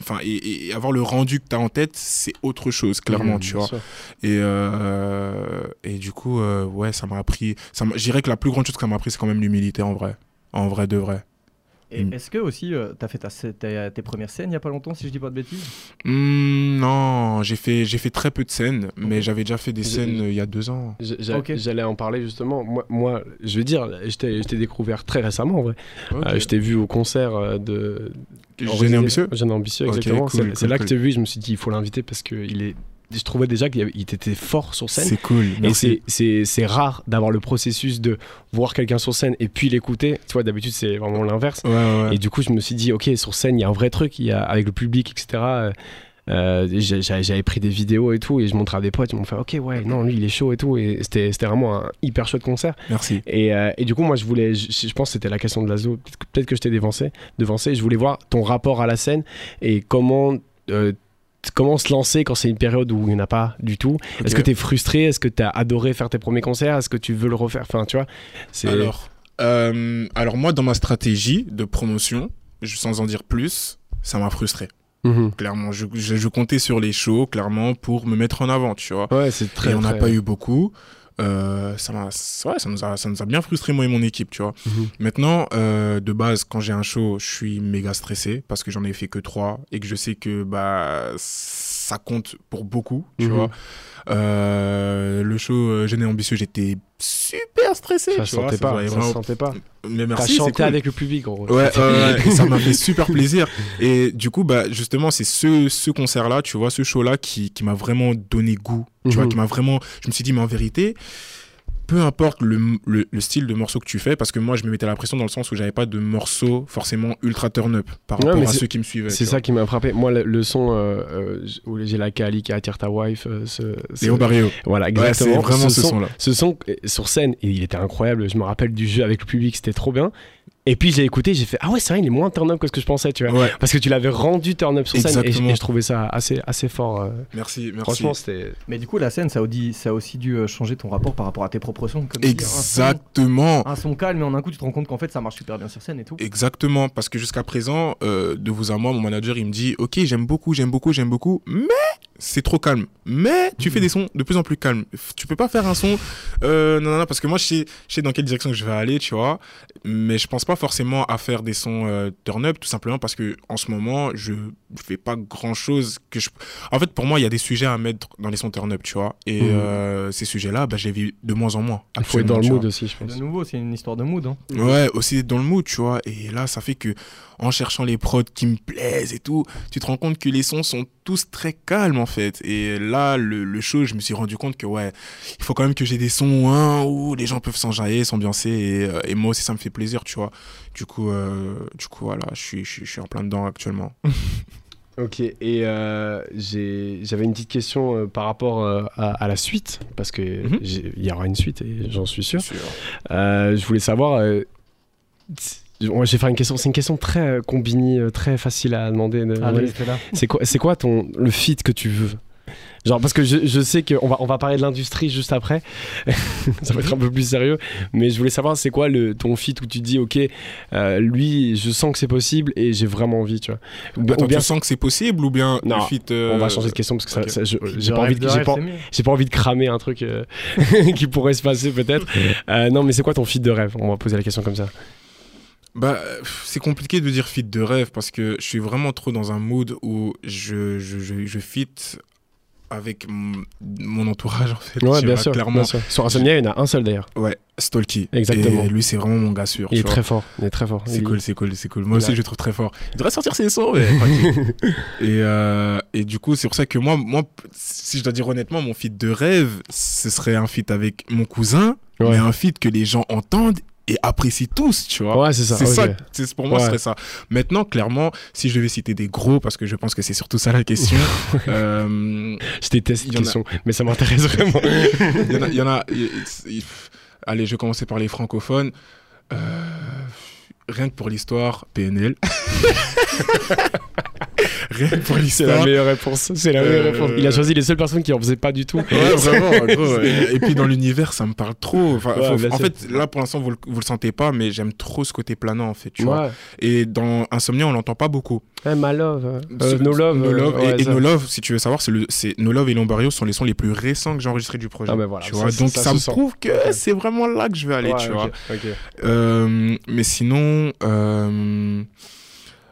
[0.00, 3.34] enfin et, et avoir le rendu que tu as en tête c'est autre chose clairement
[3.34, 3.78] Mhm, tu vois sûr.
[4.22, 8.50] et euh, et du coup euh, ouais ça m'a appris ça dirais que la plus
[8.50, 10.16] grande chose que ça m'a appris c'est quand même l'humilité en vrai
[10.52, 11.24] en vrai de vrai
[11.92, 12.12] Et Mm.
[12.14, 14.70] est-ce que aussi, euh, t'as fait ta, ta- tes premières scènes il y a pas
[14.70, 15.64] longtemps, si je dis pas de bêtises?
[16.04, 19.84] Hmm, non j'ai fait j'ai fait très peu de scènes mais j'avais déjà fait des
[19.84, 20.96] scènes euh, il y a deux ans.
[21.54, 22.64] J'allais en parler justement.
[22.64, 25.74] Moi, moi je veux dire, je t'ai je t'ai découvert très récemment en vrai.
[26.12, 28.10] Euh, je t'ai vu au concert euh, de.
[28.58, 29.28] Jeune ambitieux?
[29.32, 30.22] Jeune ambitieux, exactement.
[30.22, 30.86] cool, c'est cool, c'est là cool.
[30.86, 32.74] que je t'ai vu, je me suis dit, il faut l'inviter parce qu'il est.
[33.14, 35.04] Je trouvais déjà qu'il était fort sur scène.
[35.04, 36.02] c'est cool Et merci
[36.44, 38.18] c'est- rare d'avoir le processus de
[38.52, 40.18] voir quelqu'un sur scène et puis l'écouter.
[40.26, 41.62] Tu vois, d'habitude, c'est vraiment l'inverse.
[41.64, 42.14] ouais, ouais, ouais.
[42.14, 43.90] Et du coup, je me suis dit, ok, sur scène, il y a un vrai
[43.90, 45.26] truc, il y a, avec le public, etc.
[45.42, 45.72] euh,
[46.28, 49.24] euh, J'avais pris des vidéos et tout, et je montrais à des potes, ils m'ont
[49.24, 50.76] fait, ok, ouais, non, lui, il est chaud et tout.
[50.76, 52.74] Et c'était vraiment un hyper chouette concert.
[52.90, 55.38] merci Et, euh, et du coup, moi, je voulais, je, je pense que c'était la
[55.38, 55.98] question de Lazo,
[56.32, 59.22] peut-être que- je t'ai devancé, devancé, je voulais voir ton rapport à la scène
[59.62, 60.34] et comment.
[60.70, 60.92] euh,
[61.54, 63.96] Comment se lancer quand c'est une période où il n'y en a pas du tout
[64.24, 65.04] Est-ce que tu es frustré?
[65.04, 66.76] Est-ce que tu as adoré faire tes premiers concerts?
[66.76, 67.62] Est-ce que tu veux le refaire?
[67.62, 68.06] Enfin, tu vois,
[68.52, 68.68] c'est.
[68.68, 69.08] Alors,
[69.40, 72.30] euh, alors moi, dans ma stratégie de promotion,
[72.62, 74.68] je- sans en dire plus, ça m'a frustré.
[75.04, 75.32] Mhm.
[75.36, 78.92] Clairement, je, je, je comptais sur les shows, clairement, pour me mettre en avant, tu
[78.94, 79.12] vois.
[79.14, 79.70] Ouais, c'est très.
[79.70, 80.72] et on n'a très- pas eu beaucoup.
[81.20, 84.02] Euh, ça, m'a, ouais, ça, nous a, ça nous a bien frustré, moi et mon
[84.02, 84.54] équipe, tu vois.
[84.66, 84.88] Mhm.
[84.98, 88.84] Maintenant, euh, de base, quand j'ai un show, je suis méga stressé parce que j'en
[88.84, 91.12] ai fait que trois et que je sais que bah,
[91.86, 93.32] ça compte pour beaucoup, tu Mhm.
[93.32, 93.50] vois.
[94.08, 98.12] Euh, le show euh, Jeune et ambitieux, j'étais super stressé.
[98.16, 98.72] Ça tu se vois, sentait se pas.
[98.82, 99.54] Ça se vraiment- sentait pas.
[99.88, 100.64] Mais T'as merci, c'est chanté cool.
[100.64, 101.54] avec le public, en gros.
[101.54, 101.70] Ouais,
[102.26, 103.46] et ça m'a fait super plaisir.
[103.78, 107.62] Et du coup, bah, justement, c'est ce, ce concert-là, tu vois, ce show-là qui, qui
[107.62, 108.84] m'a vraiment donné goût.
[109.08, 109.30] Tu vois, Mhm.
[109.30, 109.78] qui m'a vraiment.
[110.02, 110.96] Je me suis dit, mais en vérité,
[111.86, 114.64] peu importe le, le, le style de morceau que tu fais, parce que moi, je
[114.64, 117.86] me mettais la pression dans le sens où j'avais pas de morceau forcément ultra turn-up
[118.06, 119.10] par Ouais, rapport à ceux qui me suivaient.
[119.10, 119.92] C'est ça qui m'a frappé.
[119.92, 123.46] Moi, le, le son euh, euh, où j'ai la Kali qui attire ta wife, euh,
[123.46, 123.76] ce, vois.
[123.94, 124.50] ce- Léo Barrio.
[124.64, 125.40] Voilà, Ouais, c'est exactement.
[125.40, 126.08] vraiment ce son, son-là.
[126.18, 128.28] ce son euh, sur scène, et il était incroyable.
[128.28, 130.10] Je me rappelle du jeu avec le public, c'était trop bien.
[130.68, 132.58] Et puis j'ai écouté, j'ai fait ah ouais, c'est vrai, il est moins turn up
[132.58, 133.38] que ce que je pensais, tu vois.
[133.40, 136.06] Ouais, Parce que tu l'avais rendu turn up sur scène et, et je trouvais ça
[136.08, 137.02] assez, assez fort.
[137.02, 137.10] euh.
[137.34, 137.80] merci, merci.
[137.84, 138.52] Franchement, c'était.
[138.68, 140.88] Mais du coup, la scène, ça a, aussi, ça a aussi dû euh, changer ton
[140.88, 142.06] rapport par rapport à tes propres sons.
[142.06, 143.66] Comme tu dis, un son- Exactement.
[143.66, 145.36] Un son calme, mais en un coup, tu te rends compte qu'en fait, ça marche
[145.36, 146.16] super bien sur scène et tout.
[146.18, 149.74] Exactement, parce que jusqu'à présent, euh, de vous à moi, mon manager, il me dit,
[149.78, 151.62] ok, j'aime beaucoup, j'aime beaucoup, j'aime beaucoup, mais
[152.18, 152.86] c'est trop calme.
[153.04, 154.84] Mais tu fais des sons de plus en plus calmes.
[155.16, 155.96] Tu peux pas faire un son,
[156.42, 158.56] euh, non, non, non, parce que moi, je sais, je sais dans quelle direction que
[158.56, 159.38] je vais aller, tu vois,
[159.84, 163.14] mais je pense pas forcément à faire des sons euh, turn up, tout simplement parce
[163.14, 164.32] que en ce moment, je
[164.84, 166.30] fais pas grand chose que je.
[166.72, 168.72] En fait, pour moi, il y a des sujets à mettre dans les sons turn
[168.72, 169.48] up, tu vois, et Mhm.
[169.50, 171.82] euh, ces sujets-là, bah, je les vis de moins en moins.
[171.98, 172.68] Il faut être dans le mood vois.
[172.68, 173.14] aussi, je pense.
[173.14, 174.26] De nouveau, c'est une histoire de mood.
[174.26, 174.36] Hein.
[174.56, 176.00] Ouais, aussi dans le mood, tu vois.
[176.04, 176.94] Et là, ça fait que
[177.38, 180.42] en cherchant les prods qui me plaisent et tout, tu te rends compte que les
[180.42, 182.40] sons sont tous très calmes en fait.
[182.44, 184.92] Et là, le, le show, je me suis rendu compte que ouais,
[185.38, 188.50] il faut quand même que j'ai des sons hein, où les gens peuvent s'enjailler, s'ambiancer.
[188.50, 190.30] Et, euh, et moi aussi, ça me fait plaisir, tu vois.
[190.74, 193.46] Du coup, euh, du coup voilà, je suis, je, suis- je suis en plein dedans
[193.46, 193.92] actuellement.
[194.98, 199.78] Ok, et euh, j'avais une petite question euh, par rapport euh, à, à la suite,
[199.94, 200.58] parce que Mhm.
[200.62, 202.40] il y aura une suite et j'en suis sûr.
[202.40, 202.56] Sûr.
[203.10, 204.22] Je voulais savoir,
[205.82, 206.56] Ouais, je vais faire une question.
[206.56, 209.24] C'est une question très euh, combini, euh, très facile à demander.
[209.24, 209.34] de-
[209.66, 209.98] fais-la.
[210.12, 212.10] C'est quoi, c'est quoi ton le feat que tu veux?
[212.86, 215.60] Genre parce que je, je sais qu'on va on va parler de l'industrie juste après.
[216.62, 217.58] Ça va être un peu plus sérieux,
[217.92, 220.16] mais je voulais savoir c'est quoi le ton feat où tu dis ok
[220.72, 223.58] euh, lui je sens que c'est possible et j'ai vraiment envie tu vois.
[223.96, 226.30] Ou, bien- Attends, ou bien tu sens que c'est possible ou bien Non, le euh,
[226.34, 227.58] on va changer de question parce que ça- ça, j'ai
[227.90, 228.54] pas envie rêve de, de j'ai pas,
[228.92, 230.24] j'ai pas envie de cramer un truc euh,
[230.94, 232.06] qui pourrait se passer peut-être.
[232.48, 233.74] Euh, non mais c'est quoi ton feat de rêve?
[233.80, 234.68] On va poser la question comme ça.
[235.76, 235.98] Bah,
[236.44, 239.38] c'est compliqué de dire fit de rêve parce que je suis vraiment trop dans un
[239.38, 241.68] mood où je, je, je, je fit
[242.68, 244.82] avec mon, entourage en fait.
[244.84, 245.30] Ouais bien sûr.
[245.30, 245.52] Clairement.
[245.52, 245.80] bien sûr.
[245.88, 247.06] Sur Insomnia il y en a un seul d'ailleurs.
[247.14, 248.08] Ouais, Stolky.
[248.12, 248.64] Exactement.
[248.64, 249.68] Et lui, c'est vraiment mon gars sûr.
[249.70, 250.24] Il est très fort.
[250.40, 250.82] Il est très fort.
[250.86, 251.84] C'est Il- cool, c'est cool, c'est cool.
[251.84, 252.72] Moi Il aussi, a- je le trouve très fort.
[252.92, 253.86] Il devrait sortir ses sons, mais
[255.00, 258.26] et, euh, et du coup, c'est pour ça que moi, moi, si je dois dire
[258.26, 262.10] honnêtement, mon feat de rêve, ce serait un feat avec mon cousin, Ouais.
[262.10, 265.16] mais un feat que les gens entendent et apprécient tous, tu vois.
[265.20, 265.56] Ouais c'est ça.
[265.56, 265.96] C'est ok.
[266.12, 266.68] ça, pour moi, ce Ouais.
[266.70, 266.94] serait ça.
[267.30, 270.38] Maintenant, clairement, si je devais citer des gros, parce que je pense que c'est surtout
[270.38, 270.98] ça la question,
[271.48, 274.60] euh, Je déteste cette y a- mais ça m'intéresse vraiment.
[275.30, 275.48] il y en a.
[275.48, 276.10] y en a- il-
[276.46, 276.64] il-
[277.26, 278.72] allez, je vais commencer par les francophones.
[279.32, 279.36] Euh,
[280.68, 282.14] rien que pour l'histoire, PNL.
[284.70, 286.32] rien que pour C'est la meilleure réponse.
[286.34, 287.10] C'est la meilleure Euh, réponse.
[287.18, 288.78] Il a choisi les seules personnes qui en faisaient pas du tout.
[288.78, 288.84] Ouais,
[289.16, 290.00] vraiment, gros.
[290.00, 291.94] Et, puis dans l'univers, ça me parle trop.
[291.96, 294.32] Enfin, Ouais, faut- bien en fait, là pour l'instant, vous, le- vous le sentez pas,
[294.32, 295.90] mais j'aime trop ce côté planant, en fait.
[295.90, 296.22] Tu vois.
[296.26, 296.30] Ouais.
[296.60, 298.42] Et dans Insomnia, on l'entend pas beaucoup.
[298.64, 299.24] Ouais, my love.
[299.26, 300.18] euh, Ce- no love.
[300.18, 300.60] No euh, Love.
[300.78, 300.84] et, et.
[300.86, 302.06] No Love, si tu veux savoir, c'est le,
[302.38, 304.90] No Love et Lombario sont les sons les plus récents que j'ai enregistrés du projet.
[304.92, 305.50] Ah, ben voilà, tu ça, vois.
[305.50, 306.10] ça- Donc ça me sent.
[306.10, 308.30] prouve que c'est vraiment là que je vais aller, tu vois.
[309.04, 311.82] Euh, mais sinon, euh,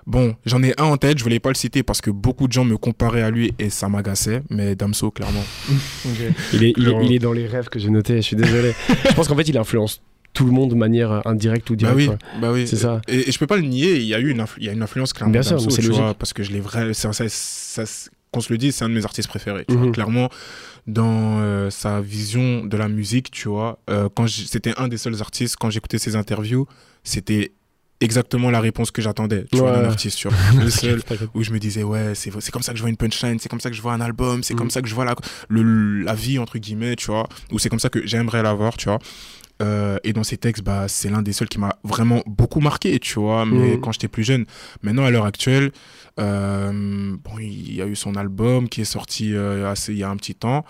[0.07, 2.53] bon, j'en ai un en tête, je voulais pas le citer parce que beaucoup de
[2.53, 5.45] gens me comparaient à lui et ça m'agaçait, mais Damso, clairement.
[6.05, 7.01] Il est, il, est, Clairement.
[7.03, 8.73] il est dans les rêves que j'ai notés, je suis désolé.
[9.09, 12.21] je pense qu'en fait, il influence tout le monde de manière indirecte ou Bah directe.
[12.35, 12.67] oui, bah oui.
[12.67, 13.01] C'est ça.
[13.09, 14.69] Et, et je peux pas le nier, il y a eu une, influ- il y
[14.69, 15.33] a une influence clairement.
[15.33, 15.93] Bien sûr, c'est logique.
[16.03, 17.85] vois, parce que je l'ai vrai, ça, ça- ça-
[18.33, 19.65] qu'on se le dise, c'est un de mes artistes préférés.
[19.69, 19.87] Tu vois.
[19.87, 19.93] Mhm.
[19.93, 20.29] Clairement,
[20.89, 25.21] dans euh, sa vision de la musique, tu vois, euh, quand c'était un des seuls
[25.21, 26.67] artistes, quand j'écoutais ses interviews,
[27.05, 27.53] c'était
[28.05, 30.37] exactement la réponse que j'attendais, tu vois, d'un artiste, tu vois.
[30.65, 31.03] Le seul
[31.35, 33.49] où je me disais ouais c'est c'est comme ça que je vois une punchline c'est
[33.49, 35.15] comme ça que je vois un album c'est comme ça que je vois la,
[35.49, 38.87] le, la vie entre guillemets tu vois ou c'est comme ça que j'aimerais l'avoir tu
[38.89, 38.99] vois.
[39.63, 42.99] Euh, et dans ces textes bah c'est l'un des seuls qui m'a vraiment beaucoup marqué
[42.99, 43.81] tu vois mais Mhm.
[43.81, 44.45] quand j'étais plus jeune.
[44.83, 45.71] Maintenant à l'heure actuelle
[46.21, 50.03] euh, bon il y a eu son album qui est sorti euh, assez il y
[50.05, 50.65] a un petit temps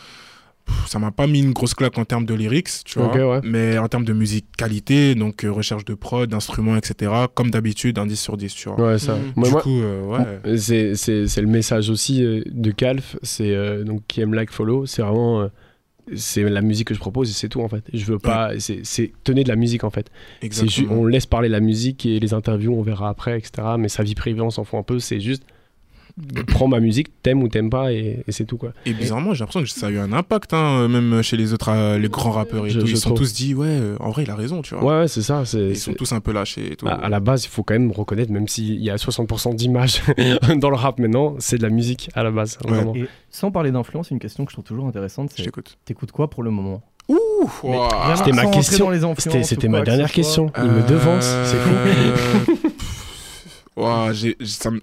[0.87, 3.41] ça m'a pas mis une grosse claque en termes de lyrics, tu vois, Ok, ouais.
[3.45, 7.99] mais en termes de musique qualité, donc euh, recherche de prod, d'instruments, etc., comme d'habitude,
[7.99, 8.81] un 10 sur 10, tu vois.
[8.93, 9.17] Ouais, ça.
[9.37, 10.03] Moi, du moi, coup, euh,
[10.45, 10.57] ouais.
[10.59, 14.51] c'est, c'est, c'est le message aussi euh, de Calf, c'est euh, donc qui aime like
[14.51, 15.49] follow, c'est vraiment euh,
[16.15, 17.83] c'est la musique que je propose et c'est tout en fait.
[17.93, 20.11] Je veux pas, c'est, c'est tenez de la musique en fait.
[20.43, 21.01] C'est ju- Exactement.
[21.01, 23.69] on laisse parler la musique et les interviews, on verra après, etc.
[23.79, 24.99] Mais sa vie privée, on s'en fout un peu.
[24.99, 25.45] C'est juste
[26.47, 28.73] prends ma musique, t'aimes ou t'aimes pas et, et c'est tout quoi.
[28.87, 31.71] Et bizarrement, j'ai l'impression que ça a eu un impact, hein, même chez les autres,
[31.71, 32.87] euh, les grands rappeurs et Je- tout.
[32.87, 34.85] je Ils se sont tous dit, ouais, euh, en vrai, il a raison, tu vois.
[34.85, 35.45] Ouais, ouais, c'est ça.
[35.45, 36.87] C'est, Ils sont tous un peu lâchés et tout.
[36.87, 40.03] à, à la base, il faut quand même reconnaître, même s'il y a 60% d'images
[40.57, 42.59] dans le rap maintenant, c'est de la musique à la base.
[42.65, 42.71] Ouais.
[42.73, 42.95] Vraiment.
[42.95, 45.77] Et sans parler d'influence, une question que je trouve toujours intéressante, c'est t'écoute.
[45.85, 46.83] t'écoutes quoi pour le moment?
[47.09, 47.17] Ouh,
[48.17, 48.89] C'était ma question.
[49.43, 50.51] C'était, ma que dernière question.
[50.57, 52.69] Il me devance, c'est fou.
[53.77, 54.81] Euh, ouah, j'ai- j'ai- ça me-.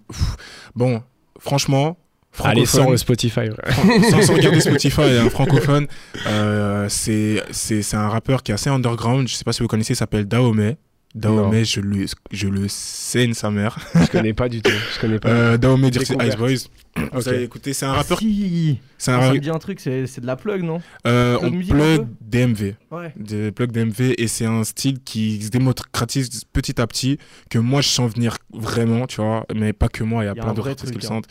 [0.75, 1.01] Bon,
[1.41, 1.97] franchement,
[2.43, 3.41] Allez, sans le Spotify.
[3.49, 4.09] ouais.
[4.09, 5.87] sans, sans regarder Spotify, un francophone,
[6.27, 9.27] euh, c'est c'est c'est un rappeur qui est assez underground.
[9.27, 10.77] Je sais pas si vous connaissez, il s'appelle Dahomey.
[11.13, 13.77] Dahomey, je le, je le saigne sa mère.
[13.95, 14.71] Je connais pas du tout.
[14.95, 15.29] Je connais pas.
[15.29, 16.35] Euh, Dahomey, dire c'est Ice.
[16.37, 16.69] Boys.
[17.13, 18.19] Vous avez écouté, c'est un Ah, rappeur.
[18.19, 20.81] si C'est un Ça me dit un truc, c'est c'est de la plug, non?
[21.07, 22.75] Euh, on musique un plug DMV.
[22.91, 23.13] Ouais.
[23.17, 27.17] de plug DMV et c'est un style qui se démocratise petit à petit
[27.49, 30.33] que moi je sens venir vraiment tu vois mais pas que moi il y a,
[30.33, 31.21] Il y a plein vrai artistes qui le hein.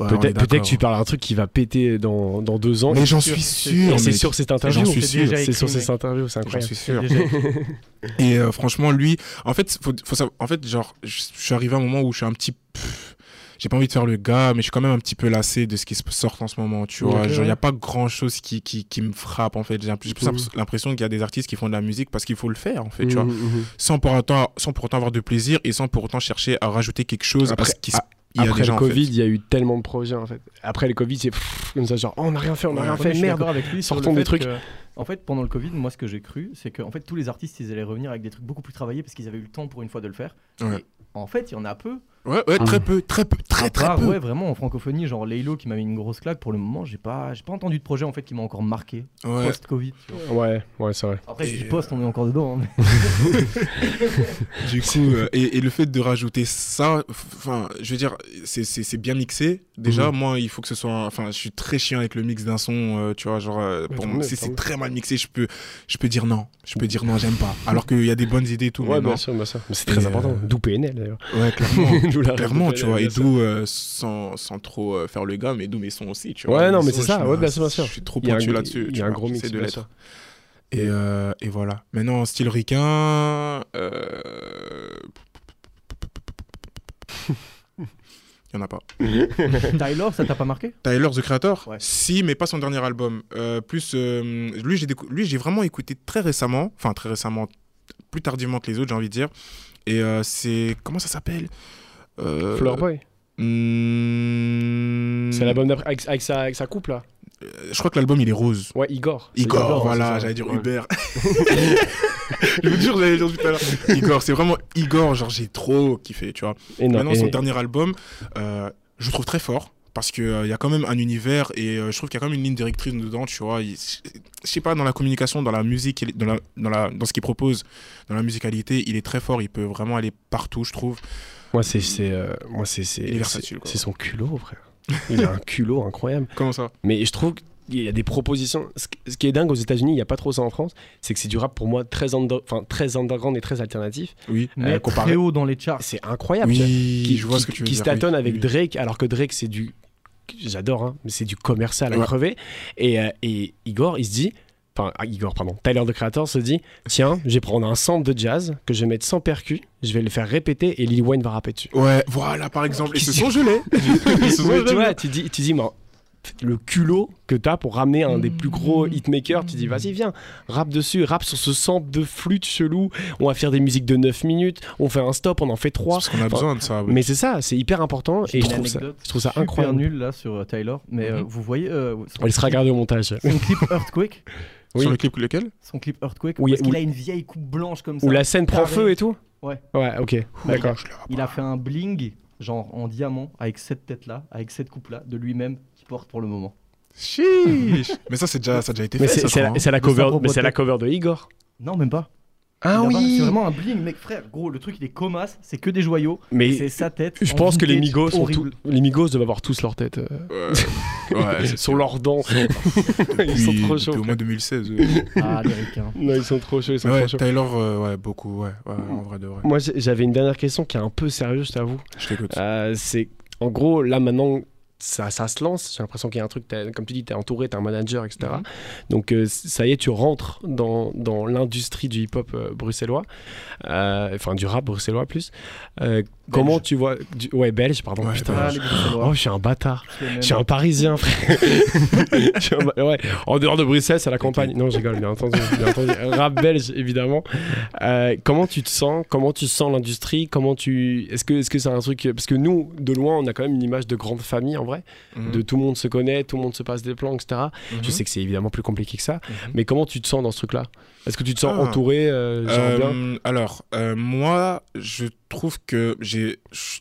[0.00, 2.92] Ouais, peut-être, que tu parles un truc qui va péter dans, dans deux ans.
[2.94, 4.84] mais j'en suis sûr- c'est sur cette interview.
[4.84, 6.74] J'en suis sûr C'est sur cette interview, c'est j'en incroyable.
[6.74, 7.02] suis C'est sûr
[8.18, 11.74] et euh, franchement lui en fait faut, faut savoir en fait genre je suis arrivé
[11.74, 13.14] à un moment où je suis un petit pff,
[13.58, 15.28] j'ai pas envie de faire le gars mais je suis quand même un petit peu
[15.28, 17.50] lassé de ce qui se sort en ce moment tu vois genre il y ouais.
[17.50, 20.36] a pas grand chose qui, qui, qui me frappe en fait j'ai Mhm.
[20.56, 22.54] l'impression qu'il y a des artistes qui font de la musique parce qu'il faut le
[22.54, 23.64] faire en fait tu vois Mhm, mhm.
[23.76, 26.68] sans pour autant sans pour autant avoir de plaisir et sans pour autant chercher à
[26.68, 27.98] rajouter quelque chose Après- à ce qui se-
[28.34, 28.86] il Après le en fait.
[28.88, 30.40] Covid, il y a eu tellement de projets en fait.
[30.62, 31.30] Après le Covid, c'est
[31.74, 33.42] comme ça, genre, oh, on n'a rien fait, on n'a Ouais, rien fait, merde.
[33.42, 34.42] avec lui Sortons des trucs.
[34.44, 34.56] que,
[34.96, 37.28] en fait, pendant le Covid, moi, ce que j'ai cru, c'est qu'en fait, tous les
[37.28, 39.48] artistes, ils allaient revenir avec des trucs beaucoup plus travaillés parce qu'ils avaient eu le
[39.48, 40.36] temps pour une fois de le faire.
[40.60, 40.78] Ouais.
[40.78, 42.80] Et en fait, il y en a peu Ouais, ouais, très Ah.
[42.80, 44.04] peu, très peu, très très peu.
[44.04, 46.38] ouais, vraiment en francophonie, genre Laylo qui m'a mis une grosse claque.
[46.38, 48.62] Pour le moment, j'ai pas, j'ai pas entendu de projet en fait qui m'a encore
[48.62, 49.46] marqué Ouais.
[49.46, 49.92] post-Covid.
[50.06, 50.48] tu vois.
[50.48, 51.18] Ouais, ouais, c'est vrai.
[51.26, 52.58] Après, je dis post, on est encore dedans.
[52.60, 52.84] hein, mais-
[54.70, 58.96] Du coup, euh, et, et le fait de rajouter ça, enfin, je veux dire, c'est
[59.00, 59.62] bien mixé.
[59.80, 60.16] Déjà, Mhm.
[60.18, 61.06] moi, il faut que ce soit.
[61.06, 63.86] Enfin, je suis très chiant avec le mix d'un son, euh, tu vois, genre, euh,
[63.88, 65.46] pour moi, si c'est très mal mixé, je peux,
[65.88, 66.46] je peux dire non.
[66.66, 67.54] Je peux dire non, j'aime pas.
[67.66, 69.16] Alors qu'il y a des bonnes idées et tout, Ouais, mais bien non.
[69.16, 69.60] sûr, bien sûr.
[69.68, 70.30] Mais c'est très Et, important.
[70.32, 71.18] euh, D'où PNL d'ailleurs.
[71.34, 72.00] Ouais, clairement.
[72.36, 75.78] Clairement, tu vois, et d'où, euh, sans, sans trop euh, faire le gars, mais d'où
[75.78, 76.58] mes sons aussi, tu vois.
[76.58, 77.86] Ouais, non, mais c'est ça, ouais, bien sûr, bien sûr.
[77.86, 78.86] Je suis trop pointu là-dessus.
[78.90, 79.88] il y a un gros mix, de l'être.
[80.72, 81.82] Et, euh, et voilà.
[81.92, 83.64] Maintenant, style ricain.
[83.74, 84.00] Euh...
[88.52, 88.78] Il n'y en a pas.
[88.98, 90.74] Tyler, ça t'a pas marqué?
[90.82, 91.76] Tyler, The Creator Ouais.
[91.78, 93.22] Si, mais pas son dernier album.
[93.36, 96.72] Euh, plus, euh, lui, j'ai décou- lui, j'ai vraiment écouté très récemment.
[96.76, 97.46] Enfin, très récemment,
[98.10, 99.28] plus tardivement que les autres, j'ai envie de dire.
[99.86, 100.76] Et euh, c'est.
[100.82, 101.46] Comment ça s'appelle?
[102.18, 102.56] Euh...
[102.56, 103.00] Flower Boy.
[103.38, 107.02] hmm, C'est l'album d'après avec, avec sa, avec sa couple là.
[107.42, 108.70] euh, Je crois que l'album, il est rose.
[108.74, 109.30] Ouais, Igor.
[109.36, 110.56] Igor, Igor, voilà, j'allais dire Ouais.
[110.56, 110.86] Hubert.
[112.62, 113.60] je vous jure, j'allais dire tout à l'heure.
[113.88, 116.54] Igor, c'est vraiment Igor, genre j'ai trop kiffé, tu vois.
[116.78, 117.94] Et non, Maintenant, et- son dernier album,
[118.38, 119.72] euh, je le trouve très fort.
[119.92, 122.18] Parce qu'il il y a quand même un univers et euh, je trouve qu'il y
[122.18, 123.60] a quand même une ligne directrice dedans, tu vois.
[123.60, 123.74] Je
[124.44, 127.22] sais pas, dans la communication, dans la musique, dans, la, dans, la, dans ce qu'il
[127.24, 127.64] propose,
[128.08, 129.42] dans la musicalité, il est très fort.
[129.42, 131.00] Il peut vraiment aller partout, je trouve.
[131.52, 132.32] Moi, c'est c'est euh,
[133.74, 134.60] son culot, frère.
[135.10, 136.28] Il a un culot incroyable.
[136.36, 136.70] Comment ça?
[136.84, 137.34] Mais je trouve
[137.70, 138.68] qu'il y a des propositions.
[138.76, 141.14] Ce qui- est dingue aux États-Unis, il n'y a pas trop ça en France, c'est
[141.14, 144.14] que c'est du rap pour moi très, under- enfin, très underground et très alternatif.
[144.28, 144.50] Oui.
[144.56, 145.80] Mais comparé- très haut dans les charts.
[145.82, 146.50] C'est incroyable.
[146.52, 147.78] Oui, qui, je vois qui- ce que tu veux qui dire.
[147.80, 148.18] se tâtonne oui.
[148.18, 148.40] avec Oui.
[148.40, 149.74] Drake, alors que Drake, c'est du.
[150.44, 152.04] J'adore, hein, mais c'est du commercial à Ouais.
[152.04, 152.36] crever.
[152.76, 154.32] Et, euh, et Igor, il se dit.
[154.78, 155.56] Enfin, ah, Igor, pardon.
[155.64, 158.82] Tyler, the Creator, se dit Tiens, je vais prendre un sample de jazz que je
[158.82, 161.68] vais mettre sans percu, je vais le faire répéter et Lil Wayne va rapper dessus.
[161.74, 162.96] Ouais, voilà, par exemple.
[162.96, 163.60] Et ce son, je l'ai.
[164.30, 165.64] Ce son, Ouais, je tu vois, tu dis, tu dis, mais
[166.42, 168.92] le culot que t'as pour ramener un des plus gros Mmh.
[168.92, 170.12] hitmakers, tu dis, vas-y, viens,
[170.48, 172.90] rappe dessus, rappe sur ce sample de flûte chelou.
[173.20, 175.70] On va faire des musiques de 9 minutes, on fait un stop, on en fait
[175.70, 175.96] 3.
[175.96, 176.82] Parce qu'on a besoin de ça.
[176.84, 176.92] ouais.
[176.92, 179.78] Mais c'est ça, c'est hyper important et je trouve, ça, je trouve ça super incroyable.
[179.78, 180.76] nul là sur euh, Tyler.
[180.90, 181.26] Mais euh, Mhm.
[181.28, 183.14] vous voyez euh, son, On laissera regarder au montage.
[183.20, 184.24] son clip Earthquake
[184.76, 184.82] oui.
[184.82, 187.82] Sur le clip, lequel Son clip Earthquake Oui, Parce qu'il a une vieille coupe blanche
[187.82, 188.06] comme ça.
[188.06, 189.60] Où la scène prend feu et tout Ouais.
[189.74, 190.14] Ouais, ok,
[190.44, 190.76] d'accord.
[190.84, 194.70] Le vois Il a fait un bling, genre en diamant, avec cette tête-là, avec cette
[194.70, 195.56] coupe-là, de lui-même,
[195.90, 196.54] porte pour le moment.
[196.94, 197.90] Chiche.
[198.10, 199.04] Mais ça, c'est déjà, ça a déjà été fait.
[199.04, 199.54] Mais je c'est la, hein.
[199.72, 201.28] la cover, propre mais c'est la cover de Igor.
[201.58, 202.08] Non, même pas.
[202.62, 204.22] Ah pas- C'est vraiment un bling, mec, frère.
[204.32, 206.20] Gros, le truc, il est comasse, c'est que des joyaux.
[206.30, 207.16] Mais c'est sa tête.
[207.22, 209.98] je en pense que les Migos, sont tous- les Migos doivent avoir tous leur tête
[209.98, 210.52] euh,
[211.10, 212.20] Ouais, ouais, sur leurs dents.
[213.18, 213.98] ils sont trop chauds.
[213.98, 214.70] au moins 2016.
[214.70, 214.76] euh.
[215.22, 215.90] Ah, les ricains.
[215.96, 217.16] Non, ils sont trop chauds, ils sont ouais, trop chauds.
[217.16, 219.40] Tyler, euh, ouais, beaucoup, ouais, ouais, en vrai de vrai.
[219.42, 221.80] Moi, j'avais une dernière question qui est un peu sérieuse, je t'avoue.
[221.98, 222.36] Je t'écoute.
[222.36, 223.08] Euh, c'est
[223.40, 224.40] en gros, là maintenant,
[224.80, 225.74] ça, ça se lance.
[225.76, 227.60] J'ai l'impression qu'il y a un truc, comme tu dis, tu es entouré, tu un
[227.60, 228.32] manager, etc.
[228.38, 228.42] Mhm.
[228.90, 233.02] Donc, euh, ça y est, tu rentres dans, dans l'industrie du hip-hop euh, bruxellois,
[233.68, 235.30] Euh, enfin du rap bruxellois plus.
[236.30, 236.94] Comment tu vois.
[237.16, 238.04] du- Ouais, belge, pardon.
[238.06, 238.32] Ouais, putain.
[238.34, 238.60] Belge.
[238.96, 239.84] Oh, je suis un bâtard.
[240.00, 241.38] Je suis un parisien, frère.
[242.78, 242.98] Un ouais.
[243.26, 244.52] En dehors de Bruxelles, c'est la campagne.
[244.56, 245.38] Non, je rigole, bien entendu.
[245.58, 245.90] Bien entendu.
[246.12, 247.24] Rap belge, évidemment.
[248.24, 251.68] Comment tu te sens Comment tu sens l'industrie Comment tu Est-ce que est-ce que c'est
[251.68, 254.20] un truc Parce que nous, de loin, on a quand même une image de grande
[254.20, 254.82] famille en vrai.
[255.16, 255.32] Mhm.
[255.32, 257.42] De tout le monde se connaît, tout le monde se passe des plans, etc.
[257.70, 257.84] Je Mhm.
[257.84, 259.14] sais que c'est évidemment plus compliqué que ça.
[259.28, 259.34] Mhm.
[259.54, 260.64] Mais comment tu te sens dans ce truc-là?
[261.06, 261.62] Est-ce que tu te sens Ah.
[261.62, 266.38] entouré euh, genre bien Euh, alors, euh, moi, je trouve que j'ai.
[266.52, 266.80] je-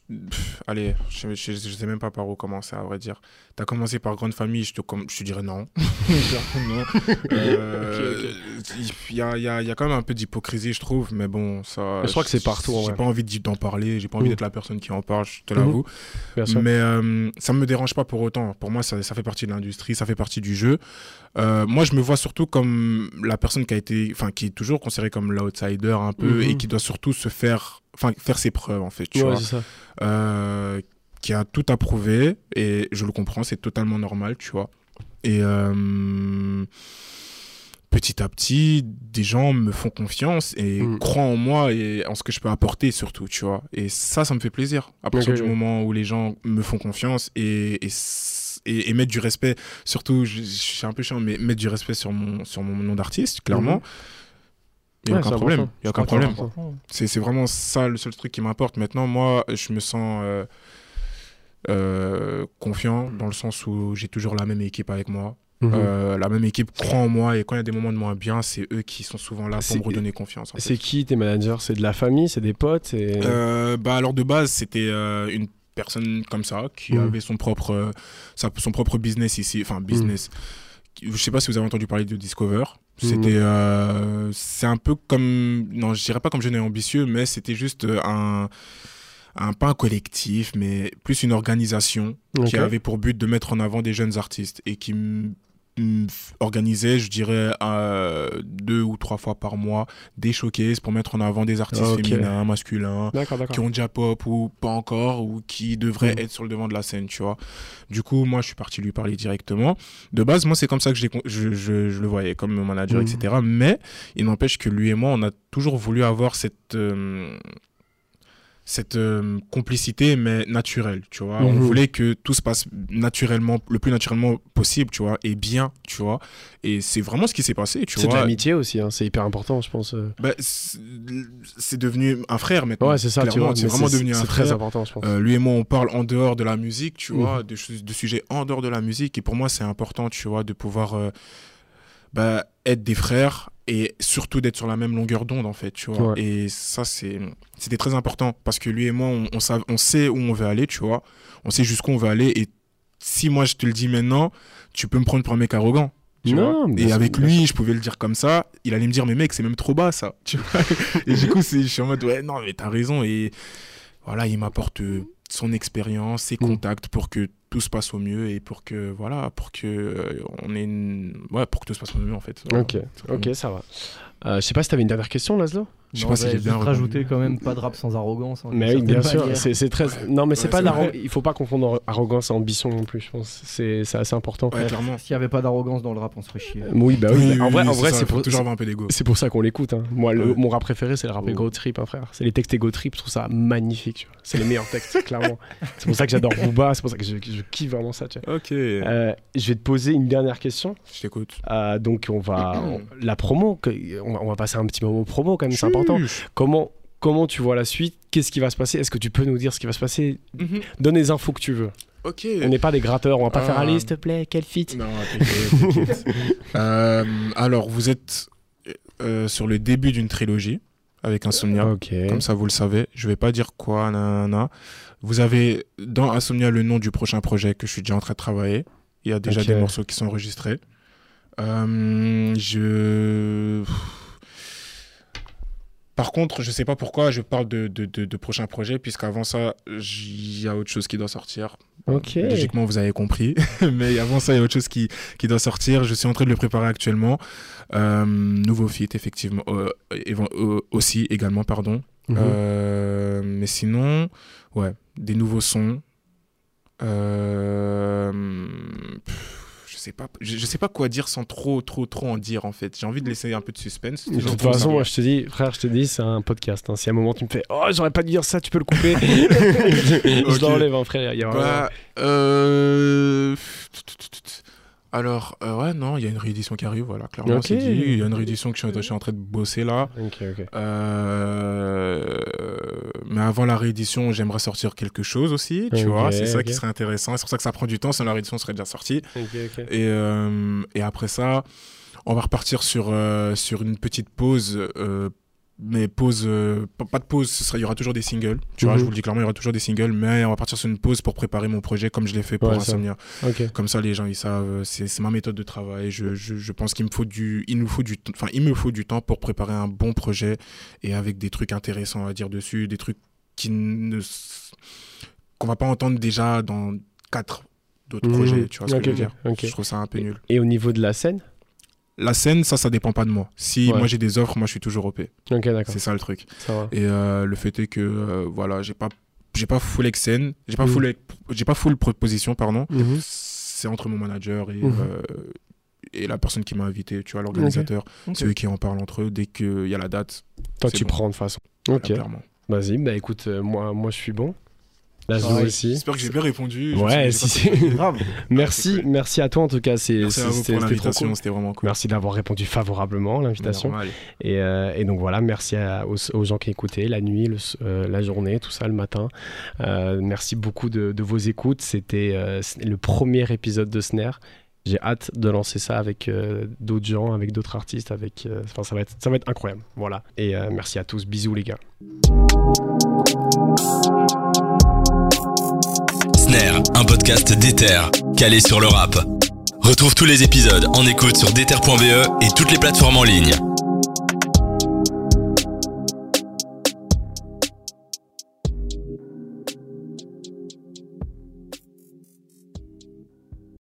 [0.67, 3.21] Allez, je, je, je sais même pas par où commencer, à vrai dire.
[3.55, 5.65] T'as commencé par grande famille, je te, je te dirais non.
[5.77, 6.83] non.
[7.31, 8.31] Euh,
[9.09, 10.79] Il y, a, il y a- il y a quand même un peu d'hypocrisie, je
[10.79, 12.01] trouve, mais bon, ça.
[12.05, 12.95] Je crois que c'est partout, J'ai vrai.
[12.95, 14.31] pas envie d'en parler, j'ai pas envie Mhm.
[14.31, 15.85] d'être la personne qui en parle, je te l'avoue.
[16.45, 16.61] Sûr.
[16.61, 18.53] Mais euh, ça me dérange pas pour autant.
[18.59, 20.77] Pour moi, ça, ça fait partie de l'industrie, ça fait partie du jeu.
[21.37, 24.55] Euh, moi, je me vois surtout comme la personne qui a été, enfin, qui est
[24.55, 26.49] toujours considérée comme l'outsider un peu Mhm.
[26.49, 29.07] et qui doit surtout se faire, enfin, faire ses preuves en fait.
[29.07, 29.39] Tu Ouais, vois.
[29.39, 29.63] ça.
[30.01, 30.81] Euh,
[31.21, 34.69] qui a tout approuvé et je le comprends, c'est totalement normal, tu vois.
[35.23, 36.65] Et euh,
[37.89, 40.99] petit à petit, des gens me font confiance et Mm.
[40.99, 43.63] croient en moi et en ce que je peux apporter surtout, tu vois.
[43.73, 44.91] Et ça, ça me fait plaisir.
[45.03, 48.93] À partir du moment où les gens me font confiance et, et, s- et, et
[48.93, 52.11] mettre du respect, surtout, je, je suis un peu chiant, mais mettre du respect sur
[52.13, 53.81] mon, sur mon nom d'artiste, clairement.
[55.05, 55.67] Il n'y a Ouais, aucun problème.
[55.81, 56.35] Il y a aucun problème.
[56.91, 58.77] C'est vraiment ça le seul truc qui m'importe.
[58.77, 60.45] Maintenant, moi, je me sens euh,
[61.69, 65.35] euh, confiant dans le sens où j'ai toujours la même équipe avec moi.
[65.61, 65.71] Mhm.
[65.73, 67.97] Euh, la même équipe croit en moi et quand il y a des moments de
[67.97, 70.53] moins bien, c'est eux qui sont souvent là pour me redonner confiance.
[70.57, 71.57] C'est qui tes managers?
[71.59, 72.29] C'est de la famille?
[72.29, 72.91] C'est des potes?
[72.93, 76.99] Euh, bah alors de base c'était euh, une personne comme ça qui Mhm.
[77.07, 77.91] avait son propre
[78.35, 80.35] sa- son propre business ici enfin business Qui-
[81.01, 82.63] je sais pas si vous avez entendu parler de Discover
[83.01, 83.09] Mhm.
[83.09, 87.25] c'était euh, c'est un peu comme non je dirais pas comme jeune et ambitieux mais
[87.25, 88.49] c'était juste euh, un
[89.35, 93.59] un pas un collectif mais plus une organisation qui avait pour but de mettre en
[93.61, 94.93] avant des jeunes artistes et qui
[96.39, 99.86] organisait, je dirais, euh, deux ou trois fois par mois
[100.17, 103.11] des showcases pour mettre en avant des artistes féminins, masculins,
[103.51, 106.19] qui ont déjà pop ou pas encore, ou qui devraient Mhm.
[106.19, 107.38] être sur le devant de la scène, tu vois.
[107.89, 109.77] Du coup, moi, je suis parti lui parler directement.
[110.13, 111.07] De base, moi, c'est comme ça que je,
[112.01, 113.07] le voyais, comme mon manager, Mhm.
[113.07, 113.36] etc.
[113.43, 113.80] Mais
[114.15, 116.75] il n'empêche que lui et moi, on a toujours voulu avoir cette...
[116.75, 117.38] euh,
[118.72, 121.59] cette euh, complicité mais naturelle tu vois on Mhm.
[121.59, 126.03] voulait que tout se passe naturellement le plus naturellement possible tu vois et bien tu
[126.03, 126.20] vois
[126.61, 129.07] et c'est vraiment ce qui s'est passé tu C'est de vois l'amitié aussi, hein, c'est
[129.07, 129.95] hyper important, je pense.
[129.95, 130.13] euh.
[130.20, 133.55] Bah, c'est devenu un frère maintenant Ouais, c'est ça, tu vois.
[133.55, 135.03] c'est vraiment devenu un C'est frère très important, je pense.
[135.05, 137.20] euh, lui et moi, on parle en dehors de la musique, tu Mhm.
[137.22, 137.55] vois, de,
[137.89, 139.17] de sujets en dehors de la musique.
[139.17, 141.09] Et pour moi, c'est important, tu vois, de pouvoir euh,
[142.13, 145.91] bah, être des frères et surtout d'être sur la même longueur d'onde, en fait, tu
[145.91, 146.13] vois.
[146.13, 146.22] Ouais.
[146.22, 147.20] Et ça, c'est
[147.57, 150.34] c'était très important parce que lui et moi, on, on, sav- on sait où on
[150.34, 151.03] veut aller, tu vois.
[151.45, 152.32] On sait jusqu'où on veut aller.
[152.36, 152.47] Et
[152.99, 154.32] si moi, je te le dis maintenant,
[154.74, 155.91] tu peux me prendre pour un mec arrogant.
[156.26, 158.47] Tu Non, vois et avec lui, je pouvais le dire comme ça.
[158.65, 160.15] Il allait me dire, mais mec, c'est même trop bas, ça.
[160.26, 160.61] Tu vois
[161.07, 163.03] et du coup, c'est- je suis en mode, ouais, non, mais t'as raison.
[163.03, 163.32] Et
[164.05, 166.45] voilà, il m'apporte euh, son expérience, ses Mm.
[166.47, 170.23] contacts pour que tout se passe au mieux et pour que, voilà, pour que euh,
[170.43, 171.13] on ait une...
[171.31, 172.43] Ouais, pour que tout se passe au mieux, en fait.
[172.49, 172.63] Voilà.
[172.63, 172.77] Ok,
[173.09, 173.61] ok, ça va.
[174.25, 175.65] Euh, je sais pas si t'avais une dernière question, Laszlo?
[175.91, 178.43] Je sais pas si j'ai bien rajouter quand même pas de rap sans arrogance.
[178.45, 179.85] hein, Mais oui, bien sûr, c'est très.
[180.07, 180.91] Non, mais c'est Ouais, pas c'est vrai.
[180.93, 183.41] Il faut pas confondre arrogance et ambition non plus, je pense.
[183.43, 184.51] C'est c'est assez important.
[184.53, 184.99] Ouais, clairement.
[184.99, 186.61] S'il y avait pas d'arrogance dans le rap, on se ferait chier.
[186.75, 187.41] Oui, bah oui.
[187.41, 188.85] en vrai, en vrai, c'est pour, toujours avoir un peu d'ego.
[188.91, 189.73] c'est pour ça qu'on l'écoute.
[189.73, 189.81] hein.
[189.89, 191.29] Moi, le- mon rap préféré, c'est le rap Oh.
[191.31, 192.07] Ego Trip, hein, frère.
[192.11, 194.07] C'est les textes Ego Trip, je trouve ça magnifique.
[194.21, 195.39] C'est les meilleurs textes, clairement.
[195.79, 197.91] C'est pour ça que j'adore Booba, c'est pour ça que je, que je kiffe vraiment
[197.93, 198.07] ça.
[198.07, 198.35] tu vois.
[198.35, 200.75] Ok, Euh, je vais te poser une dernière question.
[200.93, 201.37] je t'écoute.
[201.49, 202.61] Euh, donc, on va.
[202.63, 205.55] on- la promo, que- on va, on va passer un petit moment promo quand même,
[205.55, 205.97] c'est important.
[206.33, 207.95] Comment, comment tu vois la suite?
[208.11, 208.79] Qu'est-ce qui va se passer?
[208.79, 210.19] Est-ce que tu peux nous dire ce qui va se passer?
[210.37, 210.59] Mhm.
[210.79, 211.69] Donne les infos que tu veux.
[212.05, 212.25] Ok.
[212.43, 213.45] On n'est pas des gratteurs, on va pas Ah.
[213.45, 214.65] faire allez, s'il te plaît, quel fit?
[214.77, 216.05] Non, t'inquiète, t'inquiète.
[216.55, 217.03] Euh,
[217.35, 218.27] alors, vous êtes
[219.01, 220.59] euh, sur le début d'une trilogie
[221.03, 221.65] avec Insomnia.
[221.67, 221.93] Ok.
[222.09, 222.87] Comme ça, vous le savez.
[222.93, 224.49] Je vais pas dire quoi, nanana.
[225.01, 228.13] Vous avez dans Insomnia le nom du prochain projet que je suis déjà en train
[228.13, 228.65] de travailler.
[229.05, 230.59] Il y a déjà des morceaux qui sont enregistrés.
[231.39, 233.63] Euh, je.
[235.95, 239.25] Par contre, je sais pas pourquoi je parle de, de, de, de prochain projet, puisqu'avant
[239.25, 241.57] ça, il y a autre chose qui doit sortir.
[241.87, 242.15] Ok.
[242.15, 243.35] Logiquement, vous avez compris.
[243.73, 244.87] Mais avant ça, il y a autre chose qui,
[245.17, 245.83] qui doit sortir.
[245.83, 247.19] Je suis en train de le préparer actuellement.
[247.73, 249.43] Euh, nouveau feat, effectivement.
[249.49, 251.81] euh, aussi, également, pardon.
[252.10, 252.18] Mhm.
[252.20, 254.10] Euh, mais sinon,
[254.55, 255.82] ouais, des nouveaux sons.
[256.82, 258.12] Euh,
[259.05, 262.18] pff, je sais pas, je, je sais pas quoi dire sans trop, trop, trop en
[262.18, 262.78] dire en fait.
[262.78, 264.10] J'ai envie de laisser un peu de suspense.
[264.10, 266.70] De toute façon, moi je te dis, frère, je te dis, c'est un podcast.
[266.70, 266.76] hein.
[266.76, 268.60] Si à un moment tu me fais, oh, j'aurais pas dû dire ça, tu peux
[268.60, 268.95] le couper.
[269.01, 270.41] je Ok.
[270.41, 271.14] l'enlève, hein, frère.
[271.14, 273.36] Il y a vraiment- Bah, euh,
[274.91, 277.43] Alors, euh, ouais, non, il y a une réédition qui arrive, voilà, clairement, Ok.
[277.47, 277.65] c'est dit.
[277.85, 279.89] Il y a une réédition que je suis, je suis en train de bosser là.
[279.99, 280.45] Ok, ok.
[280.55, 282.17] Euh,
[283.05, 286.11] Mais avant la réédition, j'aimerais sortir quelque chose aussi, tu vois.
[286.11, 287.15] C'est ça qui serait intéressant.
[287.17, 289.01] C'est pour ça que ça prend du temps, sinon la réédition serait déjà sortie.
[289.15, 289.59] Ok, ok.
[289.69, 291.43] Et, euh, et après ça,
[292.05, 294.59] on va repartir sur, euh, sur une petite pause.
[295.62, 298.39] Mais pause, euh, pas- de pause, ce sera, il y aura toujours des singles.
[298.55, 298.80] Tu vois, Mhm.
[298.80, 300.57] je vous le dis clairement, il y aura toujours des singles, mais on va partir
[300.57, 302.55] sur une pause pour préparer mon projet comme je l'ai fait pour Ouais.
[302.55, 302.95] Insomnia.
[303.53, 305.91] Comme ça, les gens, ils savent, euh, c'est ma méthode de travail.
[305.91, 308.53] Je, je, je pense qu'il me faut du, il nous faut du, enfin, il me
[308.53, 310.38] faut du temps pour préparer un bon projet
[310.84, 312.97] et avec des trucs intéressants à dire dessus, des trucs
[313.36, 313.99] qui ne,
[315.38, 316.74] qu'on va pas entendre déjà dans
[317.12, 317.43] quatre
[317.89, 318.16] d'autres Mhm.
[318.16, 318.47] projets.
[318.47, 319.16] Tu vois ce que je veux dire.
[319.41, 320.22] Je trouve ça un peu nul.
[320.30, 321.22] Et au niveau de la scène?
[321.99, 323.29] La scène, ça, ça dépend pas de moi.
[323.35, 323.77] Si Ouais.
[323.77, 325.01] moi j'ai des offres, moi je suis toujours OP.
[325.31, 325.65] Ok, d'accord.
[325.73, 326.25] C'est ça le truc.
[326.39, 326.67] Ça va.
[326.71, 328.87] Et euh, le fait est que euh, voilà, j'ai pas,
[329.35, 330.71] j'ai pas full ex scène, j'ai pas Mhm.
[330.71, 330.93] full,
[331.29, 332.65] j'ai pas full proposition, pardon.
[332.69, 332.99] Mhm.
[333.01, 334.73] C'est entre mon manager et, Mhm.
[334.79, 335.01] euh,
[335.91, 337.83] et la personne qui m'a invité, tu vois, l'organisateur.
[338.07, 338.15] Ok.
[338.17, 340.23] C'est eux qui en parlent entre eux dès qu'il y a la date.
[340.61, 340.87] Toi, tu bon.
[340.89, 341.39] prends de façon.
[341.67, 341.91] Ok.
[342.47, 344.33] Vas-y, bah écoute, moi, moi je suis bon.
[345.45, 345.70] Aussi.
[345.72, 346.76] J'espère que j'ai bien répondu.
[346.76, 347.49] Ouais, si, si.
[348.30, 348.86] Merci, cool.
[348.91, 349.78] merci à toi en tout cas.
[349.78, 350.03] C'était-
[351.05, 351.16] cool.
[351.16, 351.68] c'était vraiment cool.
[351.68, 353.72] Merci d'avoir répondu favorablement à l'invitation.
[354.22, 357.38] Et, euh, et donc voilà, merci à- aux, aux gens qui écoutaient la nuit, le
[357.62, 359.07] euh, la journée, tout ça, le matin.
[359.62, 361.62] Euh, merci beaucoup de, de vos écoutes.
[361.62, 364.20] C'était euh, le premier épisode de Snare.
[364.66, 368.26] J'ai hâte de lancer ça avec euh, d'autres gens, avec d'autres artistes, avec.
[368.26, 369.62] euh, Enfin, ça va être, ça va être incroyable.
[369.76, 370.03] Voilà.
[370.18, 371.05] Et euh, merci à tous.
[371.07, 371.57] Bisous les gars.
[376.75, 377.82] Un podcast d'Ether,
[378.15, 378.95] calé sur le rap.
[379.61, 383.34] Retrouve tous les épisodes en écoute sur déter.be et toutes les plateformes en ligne.